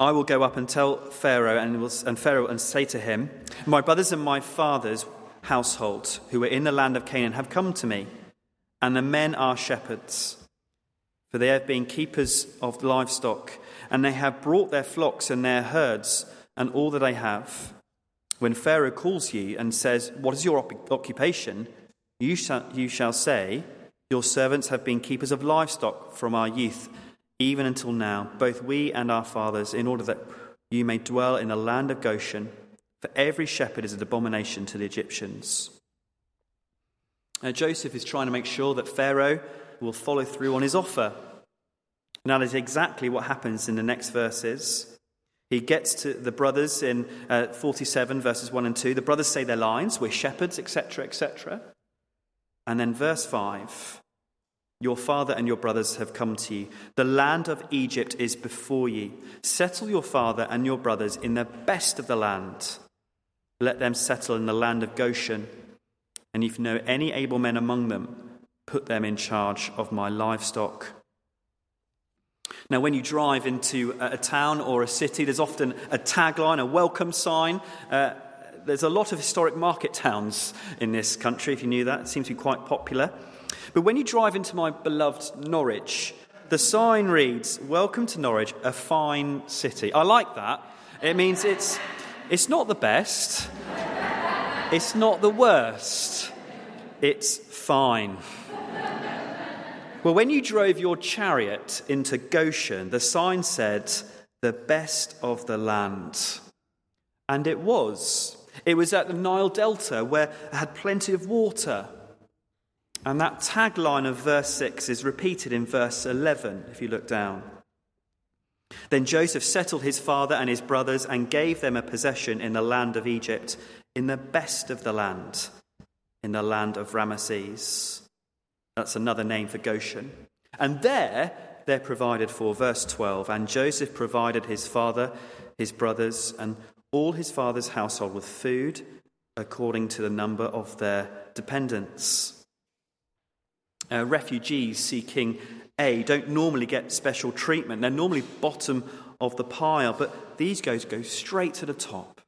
I 0.01 0.13
will 0.13 0.25
go 0.25 0.43
up 0.43 0.57
and 0.57 0.69
tell 0.69 1.11
Pharaoh 1.11 1.59
and, 1.59 1.81
will, 1.81 1.91
and 2.07 2.19
Pharaoh 2.19 2.47
and 2.47 2.61
say 2.61 2.85
to 2.87 3.01
him, 3.01 3.31
My 3.67 3.81
brothers 3.81 4.13
and 4.13 4.23
my 4.23 4.41
father's 4.41 5.05
household 5.43 6.21
who 6.31 6.43
are 6.45 6.49
in 6.49 6.65
the 6.65 6.73
land 6.73 6.97
of 6.97 7.05
Canaan 7.05 7.33
have 7.33 7.51
come 7.51 7.73
to 7.75 7.87
me, 7.87 8.07
and 8.81 8.95
the 8.95 9.03
men 9.03 9.35
are 9.35 9.57
shepherds. 9.57 10.37
For 11.31 11.39
they 11.39 11.49
have 11.49 11.67
been 11.67 11.85
keepers 11.85 12.47
of 12.63 12.85
livestock, 12.85 13.59
and 13.91 14.05
they 14.05 14.13
have 14.13 14.41
brought 14.41 14.71
their 14.71 14.85
flocks 14.85 15.31
and 15.31 15.45
their 15.45 15.63
herds 15.63 16.27
and 16.57 16.71
all 16.71 16.91
that 16.93 17.01
they 17.01 17.15
have. 17.15 17.75
When 18.39 18.55
Pharaoh 18.55 18.93
calls 18.93 19.35
you 19.35 19.59
and 19.59 19.75
says, 19.75 20.13
What 20.21 20.35
is 20.35 20.45
your 20.45 20.65
occupation? 20.91 21.67
You 22.21 22.37
shall, 22.37 22.65
you 22.75 22.89
shall 22.89 23.13
say, 23.13 23.65
Your 24.11 24.23
servants 24.23 24.69
have 24.69 24.85
been 24.85 25.01
keepers 25.01 25.33
of 25.33 25.43
livestock 25.43 26.15
from 26.15 26.35
our 26.35 26.49
youth 26.49 26.89
even 27.39 27.67
until 27.67 27.93
now, 27.93 28.31
both 28.39 28.63
we 28.63 28.93
and 28.93 29.11
our 29.11 29.25
fathers, 29.25 29.75
in 29.75 29.87
order 29.87 30.03
that 30.05 30.19
you 30.71 30.85
may 30.85 30.99
dwell 30.99 31.37
in 31.37 31.49
the 31.49 31.57
land 31.57 31.91
of 31.91 32.01
Goshen. 32.01 32.51
For 33.01 33.11
every 33.15 33.47
shepherd 33.47 33.85
is 33.85 33.93
an 33.93 34.03
abomination 34.03 34.67
to 34.67 34.79
the 34.79 34.85
Egyptians. 34.85 35.71
Now, 37.43 37.53
Joseph 37.53 37.95
is 37.95 38.05
trying 38.05 38.27
to 38.27 38.33
make 38.33 38.47
sure 38.47 38.75
that 38.75 38.89
Pharaoh 38.89 39.39
will 39.81 39.93
follow 39.93 40.25
through 40.25 40.57
on 40.57 40.63
his 40.63 40.75
offer. 40.75 41.13
Now, 42.25 42.39
that 42.39 42.45
is 42.45 42.55
exactly 42.55 43.09
what 43.09 43.25
happens 43.25 43.69
in 43.69 43.77
the 43.77 43.85
next 43.85 44.11
verses. 44.11 44.99
He 45.49 45.61
gets 45.61 45.95
to 46.03 46.13
the 46.13 46.33
brothers 46.33 46.83
in 46.83 47.07
uh, 47.31 47.47
47, 47.47 48.21
verses 48.21 48.51
1 48.51 48.67
and 48.67 48.75
2. 48.75 48.95
The 48.95 49.03
brothers 49.03 49.29
say 49.29 49.45
their 49.45 49.57
lines, 49.57 50.01
we're 50.01 50.11
shepherds, 50.11 50.59
etc., 50.59 51.05
etc. 51.05 51.61
And 52.69 52.79
then 52.79 52.95
verse 52.95 53.25
5 53.27 54.03
your 54.81 54.97
father 54.97 55.35
and 55.35 55.49
your 55.49 55.57
brothers 55.57 55.97
have 55.97 56.13
come 56.13 56.37
to 56.37 56.55
you. 56.55 56.69
The 56.95 57.03
land 57.03 57.49
of 57.49 57.65
Egypt 57.73 58.15
is 58.17 58.37
before 58.37 58.89
you. 58.89 59.11
Settle 59.43 59.91
your 59.91 60.05
father 60.05 60.47
and 60.49 60.65
your 60.65 60.79
brothers 60.79 61.17
in 61.17 61.35
the 61.35 61.45
best 61.45 61.99
of 61.99 62.07
the 62.07 62.15
land. 62.15 62.79
Let 63.59 63.81
them 63.81 63.95
settle 63.95 64.37
in 64.37 64.47
the 64.47 64.53
land 64.53 64.85
of 64.85 64.95
Goshen. 64.95 65.49
And 66.33 66.45
if 66.45 66.59
you 66.59 66.63
know 66.63 66.81
any 66.87 67.13
able 67.13 67.41
men 67.41 67.57
among 67.57 67.89
them, 67.89 68.39
put 68.69 68.87
them 68.87 69.05
in 69.05 69.17
charge 69.17 69.73
of 69.77 69.91
my 69.91 70.09
livestock. 70.09 70.87
Now, 72.71 72.79
when 72.79 72.95
you 72.95 73.03
drive 73.03 73.49
into 73.49 73.97
a 73.99 74.17
town 74.17 74.61
or 74.61 74.85
a 74.85 74.89
city, 74.89 75.25
there's 75.25 75.41
often 75.41 75.75
a 75.91 75.99
tagline, 75.99 76.61
a 76.61 76.67
welcome 76.67 77.11
sign. 77.11 77.61
Uh, 77.91 78.13
there's 78.69 78.83
a 78.83 78.89
lot 78.89 79.13
of 79.13 79.19
historic 79.19 79.57
market 79.57 79.95
towns 79.95 80.53
in 80.79 80.93
this 80.93 81.17
country, 81.17 81.55
if 81.55 81.63
you 81.63 81.69
knew 81.69 81.85
that. 81.85 82.01
It 82.01 82.09
seems 82.09 82.27
to 82.29 82.35
be 82.35 82.41
quite 82.41 82.67
popular. 82.67 83.11
But 83.73 83.83
when 83.83 83.97
you 83.97 84.05
drive 84.05 84.37
into 84.37 84.55
my 84.55 84.71
beloved 84.71 85.49
Norwich, 85.49 86.15
the 86.51 86.59
sign 86.59 87.07
reads, 87.07 87.59
Welcome 87.61 88.07
to 88.07 88.21
Norwich, 88.21 88.55
a 88.63 88.73
fine 88.73 89.43
city. 89.49 89.93
I 89.93 90.03
like 90.03 90.35
that. 90.35 90.63
It 91.03 91.17
means 91.17 91.45
it's, 91.45 91.79
it's 92.29 92.49
not 92.49 92.69
the 92.69 92.75
best, 92.75 93.49
it's 94.71 94.95
not 94.95 95.23
the 95.23 95.31
worst, 95.31 96.31
it's 97.01 97.39
fine. 97.39 98.19
Well, 100.05 100.15
when 100.15 100.31
you 100.31 100.43
drove 100.43 100.79
your 100.79 100.97
chariot 100.97 101.83
into 101.89 102.19
Goshen, 102.19 102.91
the 102.91 103.01
sign 103.01 103.43
said, 103.43 103.91
the 104.43 104.53
best 104.53 105.17
of 105.23 105.47
the 105.47 105.59
land. 105.59 106.41
And 107.29 107.47
it 107.47 107.61
was. 107.61 108.38
It 108.65 108.75
was 108.75 108.93
at 108.93 109.09
the 109.09 109.15
Nile 109.15 109.49
Delta 109.49 110.05
where 110.05 110.25
it 110.25 110.55
had 110.55 110.75
plenty 110.75 111.13
of 111.13 111.29
water. 111.29 111.89
And 113.05 113.21
that 113.21 113.41
tagline 113.41 114.07
of 114.07 114.17
verse 114.17 114.53
6 114.55 114.89
is 114.89 115.05
repeated 115.05 115.53
in 115.53 115.67
verse 115.67 116.05
11, 116.05 116.65
if 116.71 116.83
you 116.83 116.89
look 116.89 117.07
down. 117.07 117.43
Then 118.91 119.05
Joseph 119.05 119.45
settled 119.45 119.83
his 119.83 119.99
father 119.99 120.35
and 120.35 120.51
his 120.51 120.61
brothers 120.61 121.07
and 121.07 121.31
gave 121.31 121.61
them 121.61 121.77
a 121.77 121.83
possession 121.83 122.41
in 122.41 122.53
the 122.53 122.63
land 122.63 122.97
of 122.97 123.07
Egypt, 123.07 123.57
in 123.95 124.07
the 124.07 124.17
best 124.17 124.71
of 124.71 124.83
the 124.85 124.93
land, 124.93 125.49
in 126.23 126.33
the 126.33 126.43
land 126.43 126.77
of 126.77 126.93
Ramesses. 126.93 128.03
That's 128.77 128.97
another 128.97 129.25
name 129.25 129.49
for 129.49 129.59
Goshen. 129.59 130.13
And 130.59 130.83
there 130.83 131.33
they're 131.67 131.79
provided 131.79 132.31
for. 132.31 132.55
Verse 132.55 132.85
12 132.85 133.29
And 133.29 133.47
Joseph 133.49 133.95
provided 133.95 134.47
his 134.47 134.67
father, 134.67 135.13
his 135.57 135.73
brothers, 135.73 136.35
and 136.39 136.57
all 136.93 137.13
his 137.13 137.31
father's 137.31 137.69
household 137.69 138.15
with 138.15 138.25
food 138.25 138.83
according 139.37 139.89
to 139.89 140.03
the 140.03 140.11
number 140.11 140.45
of 140.45 140.77
their 140.79 141.09
dependents. 141.35 142.45
Uh, 143.91 144.05
refugees 144.05 144.79
seeking 144.79 145.39
aid 145.79 146.07
don't 146.07 146.29
normally 146.29 146.67
get 146.67 146.93
special 146.93 147.33
treatment. 147.33 147.81
They're 147.81 147.91
normally 147.91 148.23
bottom 148.41 148.85
of 149.21 149.37
the 149.37 149.45
pile, 149.45 149.93
but 149.93 150.39
these 150.39 150.61
guys 150.61 150.85
go 150.85 151.03
straight 151.03 151.55
to 151.55 151.67
the 151.67 151.75
top. 151.75 152.21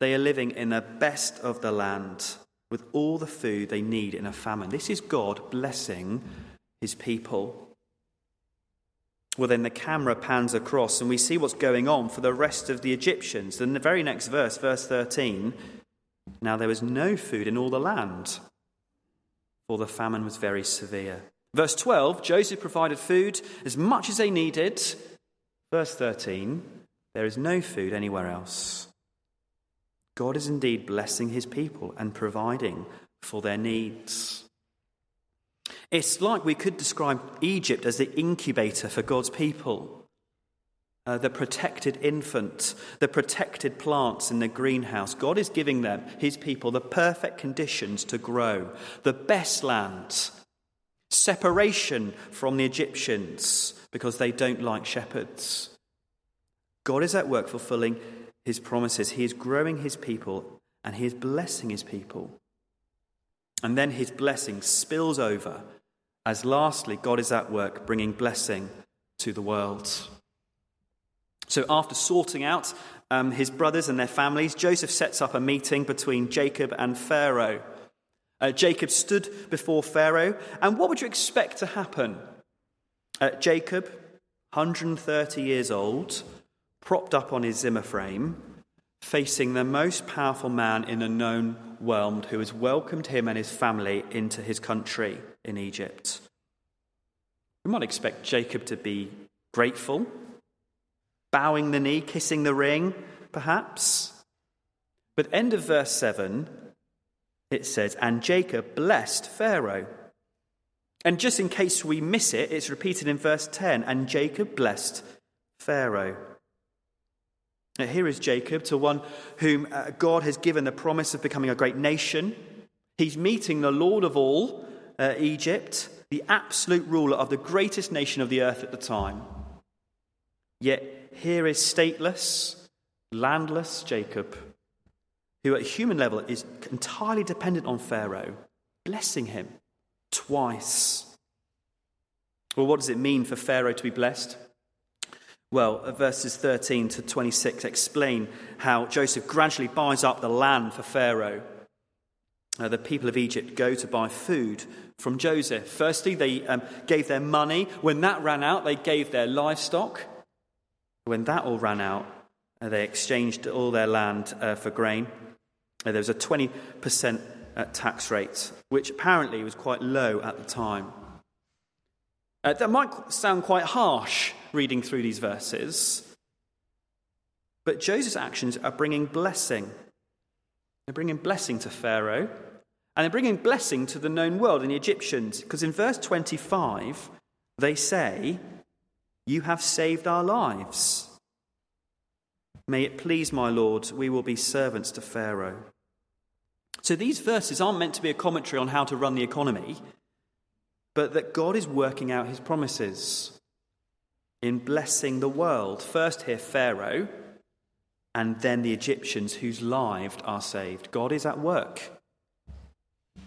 They 0.00 0.14
are 0.14 0.18
living 0.18 0.52
in 0.52 0.70
the 0.70 0.80
best 0.82 1.38
of 1.40 1.60
the 1.60 1.72
land 1.72 2.36
with 2.70 2.84
all 2.92 3.18
the 3.18 3.26
food 3.26 3.68
they 3.68 3.82
need 3.82 4.14
in 4.14 4.26
a 4.26 4.32
famine. 4.32 4.70
This 4.70 4.90
is 4.90 5.00
God 5.00 5.50
blessing 5.50 6.22
his 6.80 6.94
people. 6.94 7.65
Well, 9.36 9.48
then 9.48 9.62
the 9.62 9.70
camera 9.70 10.14
pans 10.14 10.54
across 10.54 11.00
and 11.00 11.10
we 11.10 11.18
see 11.18 11.36
what's 11.36 11.54
going 11.54 11.88
on 11.88 12.08
for 12.08 12.20
the 12.20 12.32
rest 12.32 12.70
of 12.70 12.80
the 12.80 12.92
Egyptians. 12.92 13.58
Then 13.58 13.74
the 13.74 13.80
very 13.80 14.02
next 14.02 14.28
verse, 14.28 14.56
verse 14.58 14.86
13 14.86 15.52
now 16.42 16.56
there 16.56 16.68
was 16.68 16.82
no 16.82 17.16
food 17.16 17.46
in 17.46 17.56
all 17.56 17.70
the 17.70 17.80
land 17.80 18.40
for 19.68 19.78
the 19.78 19.86
famine 19.86 20.24
was 20.24 20.36
very 20.36 20.64
severe. 20.64 21.22
Verse 21.54 21.74
12 21.74 22.22
Joseph 22.22 22.60
provided 22.60 22.98
food 22.98 23.40
as 23.64 23.76
much 23.76 24.08
as 24.08 24.16
they 24.16 24.30
needed. 24.30 24.82
Verse 25.72 25.94
13 25.94 26.62
there 27.14 27.24
is 27.24 27.38
no 27.38 27.62
food 27.62 27.94
anywhere 27.94 28.30
else. 28.30 28.88
God 30.18 30.36
is 30.36 30.48
indeed 30.48 30.84
blessing 30.84 31.30
his 31.30 31.46
people 31.46 31.94
and 31.96 32.12
providing 32.12 32.84
for 33.22 33.40
their 33.40 33.56
needs. 33.56 34.44
It's 35.90 36.20
like 36.20 36.44
we 36.44 36.54
could 36.54 36.76
describe 36.76 37.20
Egypt 37.40 37.86
as 37.86 37.96
the 37.96 38.12
incubator 38.18 38.88
for 38.88 39.02
God's 39.02 39.30
people 39.30 40.06
uh, 41.06 41.18
the 41.18 41.30
protected 41.30 41.98
infant, 42.02 42.74
the 42.98 43.08
protected 43.08 43.78
plants 43.78 44.30
in 44.30 44.40
the 44.40 44.48
greenhouse. 44.48 45.14
God 45.14 45.38
is 45.38 45.48
giving 45.48 45.82
them, 45.82 46.04
his 46.18 46.36
people, 46.36 46.72
the 46.72 46.80
perfect 46.80 47.38
conditions 47.38 48.04
to 48.04 48.18
grow, 48.18 48.70
the 49.04 49.12
best 49.12 49.62
land, 49.62 50.30
separation 51.10 52.12
from 52.32 52.56
the 52.56 52.64
Egyptians 52.64 53.74
because 53.92 54.18
they 54.18 54.32
don't 54.32 54.62
like 54.62 54.84
shepherds. 54.84 55.70
God 56.84 57.04
is 57.04 57.14
at 57.14 57.28
work 57.28 57.48
fulfilling 57.48 58.00
his 58.44 58.58
promises. 58.58 59.10
He 59.10 59.24
is 59.24 59.32
growing 59.32 59.82
his 59.82 59.96
people 59.96 60.58
and 60.82 60.96
he 60.96 61.06
is 61.06 61.14
blessing 61.14 61.70
his 61.70 61.84
people. 61.84 62.36
And 63.62 63.76
then 63.76 63.90
his 63.90 64.10
blessing 64.10 64.62
spills 64.62 65.18
over 65.18 65.62
as 66.26 66.44
lastly, 66.44 66.96
God 66.96 67.20
is 67.20 67.30
at 67.30 67.52
work 67.52 67.86
bringing 67.86 68.10
blessing 68.10 68.68
to 69.20 69.32
the 69.32 69.40
world. 69.40 69.88
So, 71.46 71.64
after 71.70 71.94
sorting 71.94 72.42
out 72.42 72.74
um, 73.12 73.30
his 73.30 73.48
brothers 73.48 73.88
and 73.88 73.96
their 73.96 74.08
families, 74.08 74.56
Joseph 74.56 74.90
sets 74.90 75.22
up 75.22 75.34
a 75.34 75.40
meeting 75.40 75.84
between 75.84 76.28
Jacob 76.28 76.74
and 76.76 76.98
Pharaoh. 76.98 77.62
Uh, 78.40 78.50
Jacob 78.50 78.90
stood 78.90 79.30
before 79.50 79.84
Pharaoh, 79.84 80.36
and 80.60 80.76
what 80.76 80.88
would 80.88 81.00
you 81.00 81.06
expect 81.06 81.58
to 81.58 81.66
happen? 81.66 82.18
Uh, 83.20 83.30
Jacob, 83.30 83.84
130 84.52 85.42
years 85.42 85.70
old, 85.70 86.24
propped 86.80 87.14
up 87.14 87.32
on 87.32 87.44
his 87.44 87.60
Zimmer 87.60 87.82
frame, 87.82 88.42
facing 89.06 89.54
the 89.54 89.62
most 89.62 90.04
powerful 90.08 90.50
man 90.50 90.82
in 90.82 90.98
the 90.98 91.08
known 91.08 91.56
world 91.80 92.26
who 92.26 92.40
has 92.40 92.52
welcomed 92.52 93.06
him 93.06 93.28
and 93.28 93.38
his 93.38 93.48
family 93.48 94.02
into 94.10 94.42
his 94.42 94.58
country 94.58 95.16
in 95.44 95.56
Egypt. 95.56 96.20
We 97.64 97.70
might 97.70 97.84
expect 97.84 98.24
Jacob 98.24 98.64
to 98.66 98.76
be 98.76 99.12
grateful, 99.54 100.06
bowing 101.30 101.70
the 101.70 101.78
knee, 101.78 102.00
kissing 102.00 102.42
the 102.42 102.52
ring, 102.52 102.94
perhaps. 103.30 104.12
But 105.16 105.28
end 105.32 105.54
of 105.54 105.62
verse 105.62 105.92
7, 105.92 106.48
it 107.52 107.64
says, 107.64 107.94
And 108.00 108.24
Jacob 108.24 108.74
blessed 108.74 109.28
Pharaoh. 109.28 109.86
And 111.04 111.20
just 111.20 111.38
in 111.38 111.48
case 111.48 111.84
we 111.84 112.00
miss 112.00 112.34
it, 112.34 112.50
it's 112.50 112.70
repeated 112.70 113.06
in 113.06 113.18
verse 113.18 113.48
10 113.52 113.84
And 113.84 114.08
Jacob 114.08 114.56
blessed 114.56 115.04
Pharaoh. 115.60 116.16
Now, 117.78 117.86
here 117.86 118.06
is 118.06 118.18
Jacob, 118.18 118.64
to 118.64 118.78
one 118.78 119.02
whom 119.38 119.68
uh, 119.70 119.90
God 119.98 120.22
has 120.22 120.38
given 120.38 120.64
the 120.64 120.72
promise 120.72 121.14
of 121.14 121.22
becoming 121.22 121.50
a 121.50 121.54
great 121.54 121.76
nation. 121.76 122.34
He's 122.96 123.18
meeting 123.18 123.60
the 123.60 123.70
Lord 123.70 124.02
of 124.02 124.16
all, 124.16 124.66
uh, 124.98 125.14
Egypt, 125.18 125.90
the 126.10 126.24
absolute 126.28 126.86
ruler 126.86 127.16
of 127.16 127.28
the 127.28 127.36
greatest 127.36 127.92
nation 127.92 128.22
of 128.22 128.30
the 128.30 128.42
earth 128.42 128.62
at 128.62 128.70
the 128.70 128.78
time. 128.78 129.22
Yet 130.60 131.10
here 131.12 131.46
is 131.46 131.58
stateless, 131.58 132.56
landless 133.12 133.82
Jacob, 133.82 134.36
who 135.44 135.54
at 135.54 135.62
human 135.62 135.98
level 135.98 136.20
is 136.20 136.44
entirely 136.70 137.24
dependent 137.24 137.66
on 137.66 137.78
Pharaoh, 137.78 138.36
blessing 138.86 139.26
him 139.26 139.48
twice. 140.10 141.04
Well, 142.56 142.66
what 142.66 142.80
does 142.80 142.88
it 142.88 142.96
mean 142.96 143.24
for 143.24 143.36
Pharaoh 143.36 143.74
to 143.74 143.82
be 143.82 143.90
blessed? 143.90 144.38
Well, 145.52 145.92
verses 145.92 146.36
13 146.36 146.88
to 146.90 147.02
26 147.02 147.64
explain 147.64 148.28
how 148.58 148.86
Joseph 148.86 149.28
gradually 149.28 149.68
buys 149.68 150.02
up 150.02 150.20
the 150.20 150.28
land 150.28 150.72
for 150.72 150.82
Pharaoh. 150.82 151.42
Uh, 152.58 152.68
the 152.68 152.78
people 152.78 153.08
of 153.08 153.16
Egypt 153.16 153.54
go 153.54 153.74
to 153.74 153.86
buy 153.86 154.08
food 154.08 154.64
from 154.98 155.18
Joseph. 155.18 155.68
Firstly, 155.68 156.14
they 156.14 156.46
um, 156.46 156.62
gave 156.86 157.06
their 157.06 157.20
money. 157.20 157.64
When 157.80 158.00
that 158.00 158.22
ran 158.22 158.42
out, 158.42 158.64
they 158.64 158.76
gave 158.76 159.12
their 159.12 159.26
livestock. 159.26 160.04
When 161.04 161.24
that 161.24 161.44
all 161.44 161.58
ran 161.58 161.80
out, 161.80 162.06
uh, 162.60 162.68
they 162.68 162.82
exchanged 162.82 163.46
all 163.46 163.70
their 163.70 163.86
land 163.86 164.34
uh, 164.40 164.54
for 164.56 164.70
grain. 164.70 165.06
Uh, 165.84 165.92
there 165.92 166.00
was 166.00 166.08
a 166.08 166.14
20% 166.14 167.20
uh, 167.56 167.64
tax 167.72 168.10
rate, 168.10 168.50
which 168.70 168.90
apparently 168.90 169.44
was 169.44 169.54
quite 169.54 169.82
low 169.82 170.20
at 170.22 170.38
the 170.38 170.44
time. 170.44 170.92
Uh, 172.46 172.52
that 172.52 172.70
might 172.70 173.12
sound 173.12 173.42
quite 173.42 173.64
harsh 173.64 174.32
reading 174.52 174.80
through 174.80 175.02
these 175.02 175.18
verses, 175.18 176.06
but 177.64 177.80
Joseph's 177.80 178.14
actions 178.14 178.56
are 178.58 178.70
bringing 178.70 179.06
blessing. 179.06 179.68
They're 180.86 180.94
bringing 180.94 181.16
blessing 181.16 181.58
to 181.58 181.70
Pharaoh, 181.70 182.28
and 182.94 183.02
they're 183.02 183.10
bringing 183.10 183.36
blessing 183.36 183.84
to 183.86 183.98
the 183.98 184.08
known 184.08 184.38
world 184.38 184.62
and 184.62 184.70
the 184.70 184.76
Egyptians, 184.76 185.40
because 185.40 185.64
in 185.64 185.72
verse 185.72 185.98
25, 185.98 187.10
they 187.58 187.74
say, 187.74 188.38
You 189.26 189.40
have 189.40 189.60
saved 189.60 190.06
our 190.06 190.22
lives. 190.22 191.08
May 192.68 192.84
it 192.84 192.96
please 192.96 193.32
my 193.32 193.50
Lord, 193.50 193.90
we 193.90 194.08
will 194.08 194.22
be 194.22 194.36
servants 194.36 194.92
to 194.92 195.00
Pharaoh. 195.00 195.64
So 196.82 196.94
these 196.94 197.18
verses 197.18 197.60
aren't 197.60 197.80
meant 197.80 197.94
to 197.94 198.02
be 198.02 198.10
a 198.10 198.14
commentary 198.14 198.60
on 198.60 198.68
how 198.68 198.84
to 198.84 198.96
run 198.96 199.16
the 199.16 199.24
economy, 199.24 199.78
but 200.96 201.12
that 201.12 201.34
God 201.34 201.54
is 201.56 201.68
working 201.68 202.10
out 202.10 202.26
his 202.26 202.40
promises 202.40 203.38
in 204.40 204.58
blessing 204.58 205.20
the 205.20 205.28
world. 205.28 205.82
First, 205.82 206.22
here, 206.22 206.38
Pharaoh, 206.38 207.06
and 208.14 208.40
then 208.40 208.62
the 208.62 208.72
Egyptians 208.72 209.34
whose 209.34 209.60
lives 209.60 210.16
are 210.24 210.40
saved. 210.40 210.90
God 210.90 211.12
is 211.12 211.26
at 211.26 211.38
work, 211.38 211.82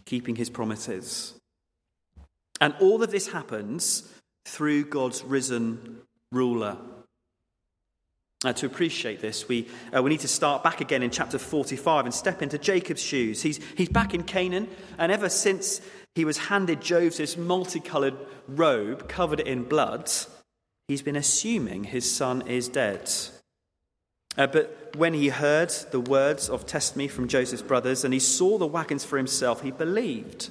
keeping 0.05 0.35
his 0.35 0.49
promises. 0.49 1.35
And 2.59 2.73
all 2.81 3.03
of 3.03 3.11
this 3.11 3.27
happens 3.27 4.11
through 4.45 4.85
God's 4.85 5.23
risen 5.23 5.99
ruler. 6.31 6.75
Uh, 8.45 8.53
to 8.53 8.65
appreciate 8.65 9.19
this, 9.19 9.47
we, 9.47 9.67
uh, 9.95 10.01
we 10.01 10.09
need 10.09 10.21
to 10.21 10.27
start 10.27 10.63
back 10.63 10.81
again 10.81 11.03
in 11.03 11.11
chapter 11.11 11.37
45 11.37 12.05
and 12.05 12.13
step 12.13 12.41
into 12.41 12.57
Jacob's 12.57 13.03
shoes. 13.03 13.41
He's, 13.41 13.59
he's 13.75 13.89
back 13.89 14.13
in 14.13 14.23
Canaan, 14.23 14.69
and 14.97 15.11
ever 15.11 15.27
since 15.27 15.81
he 16.19 16.25
was 16.25 16.49
handed 16.49 16.81
Joseph's 16.81 17.37
multicolored 17.37 18.17
robe 18.45 19.07
covered 19.07 19.39
in 19.39 19.63
blood, 19.63 20.11
he's 20.89 21.01
been 21.01 21.15
assuming 21.15 21.85
his 21.85 22.11
son 22.11 22.45
is 22.45 22.67
dead. 22.67 23.09
Uh, 24.37 24.45
but 24.45 24.93
when 24.97 25.13
he 25.13 25.29
heard 25.29 25.69
the 25.91 25.99
words 26.01 26.49
of 26.49 26.65
testimony 26.65 27.07
from 27.07 27.29
Joseph's 27.29 27.61
brothers 27.61 28.03
and 28.03 28.13
he 28.13 28.19
saw 28.19 28.57
the 28.57 28.67
wagons 28.67 29.05
for 29.05 29.15
himself, 29.15 29.61
he 29.61 29.71
believed 29.71 30.49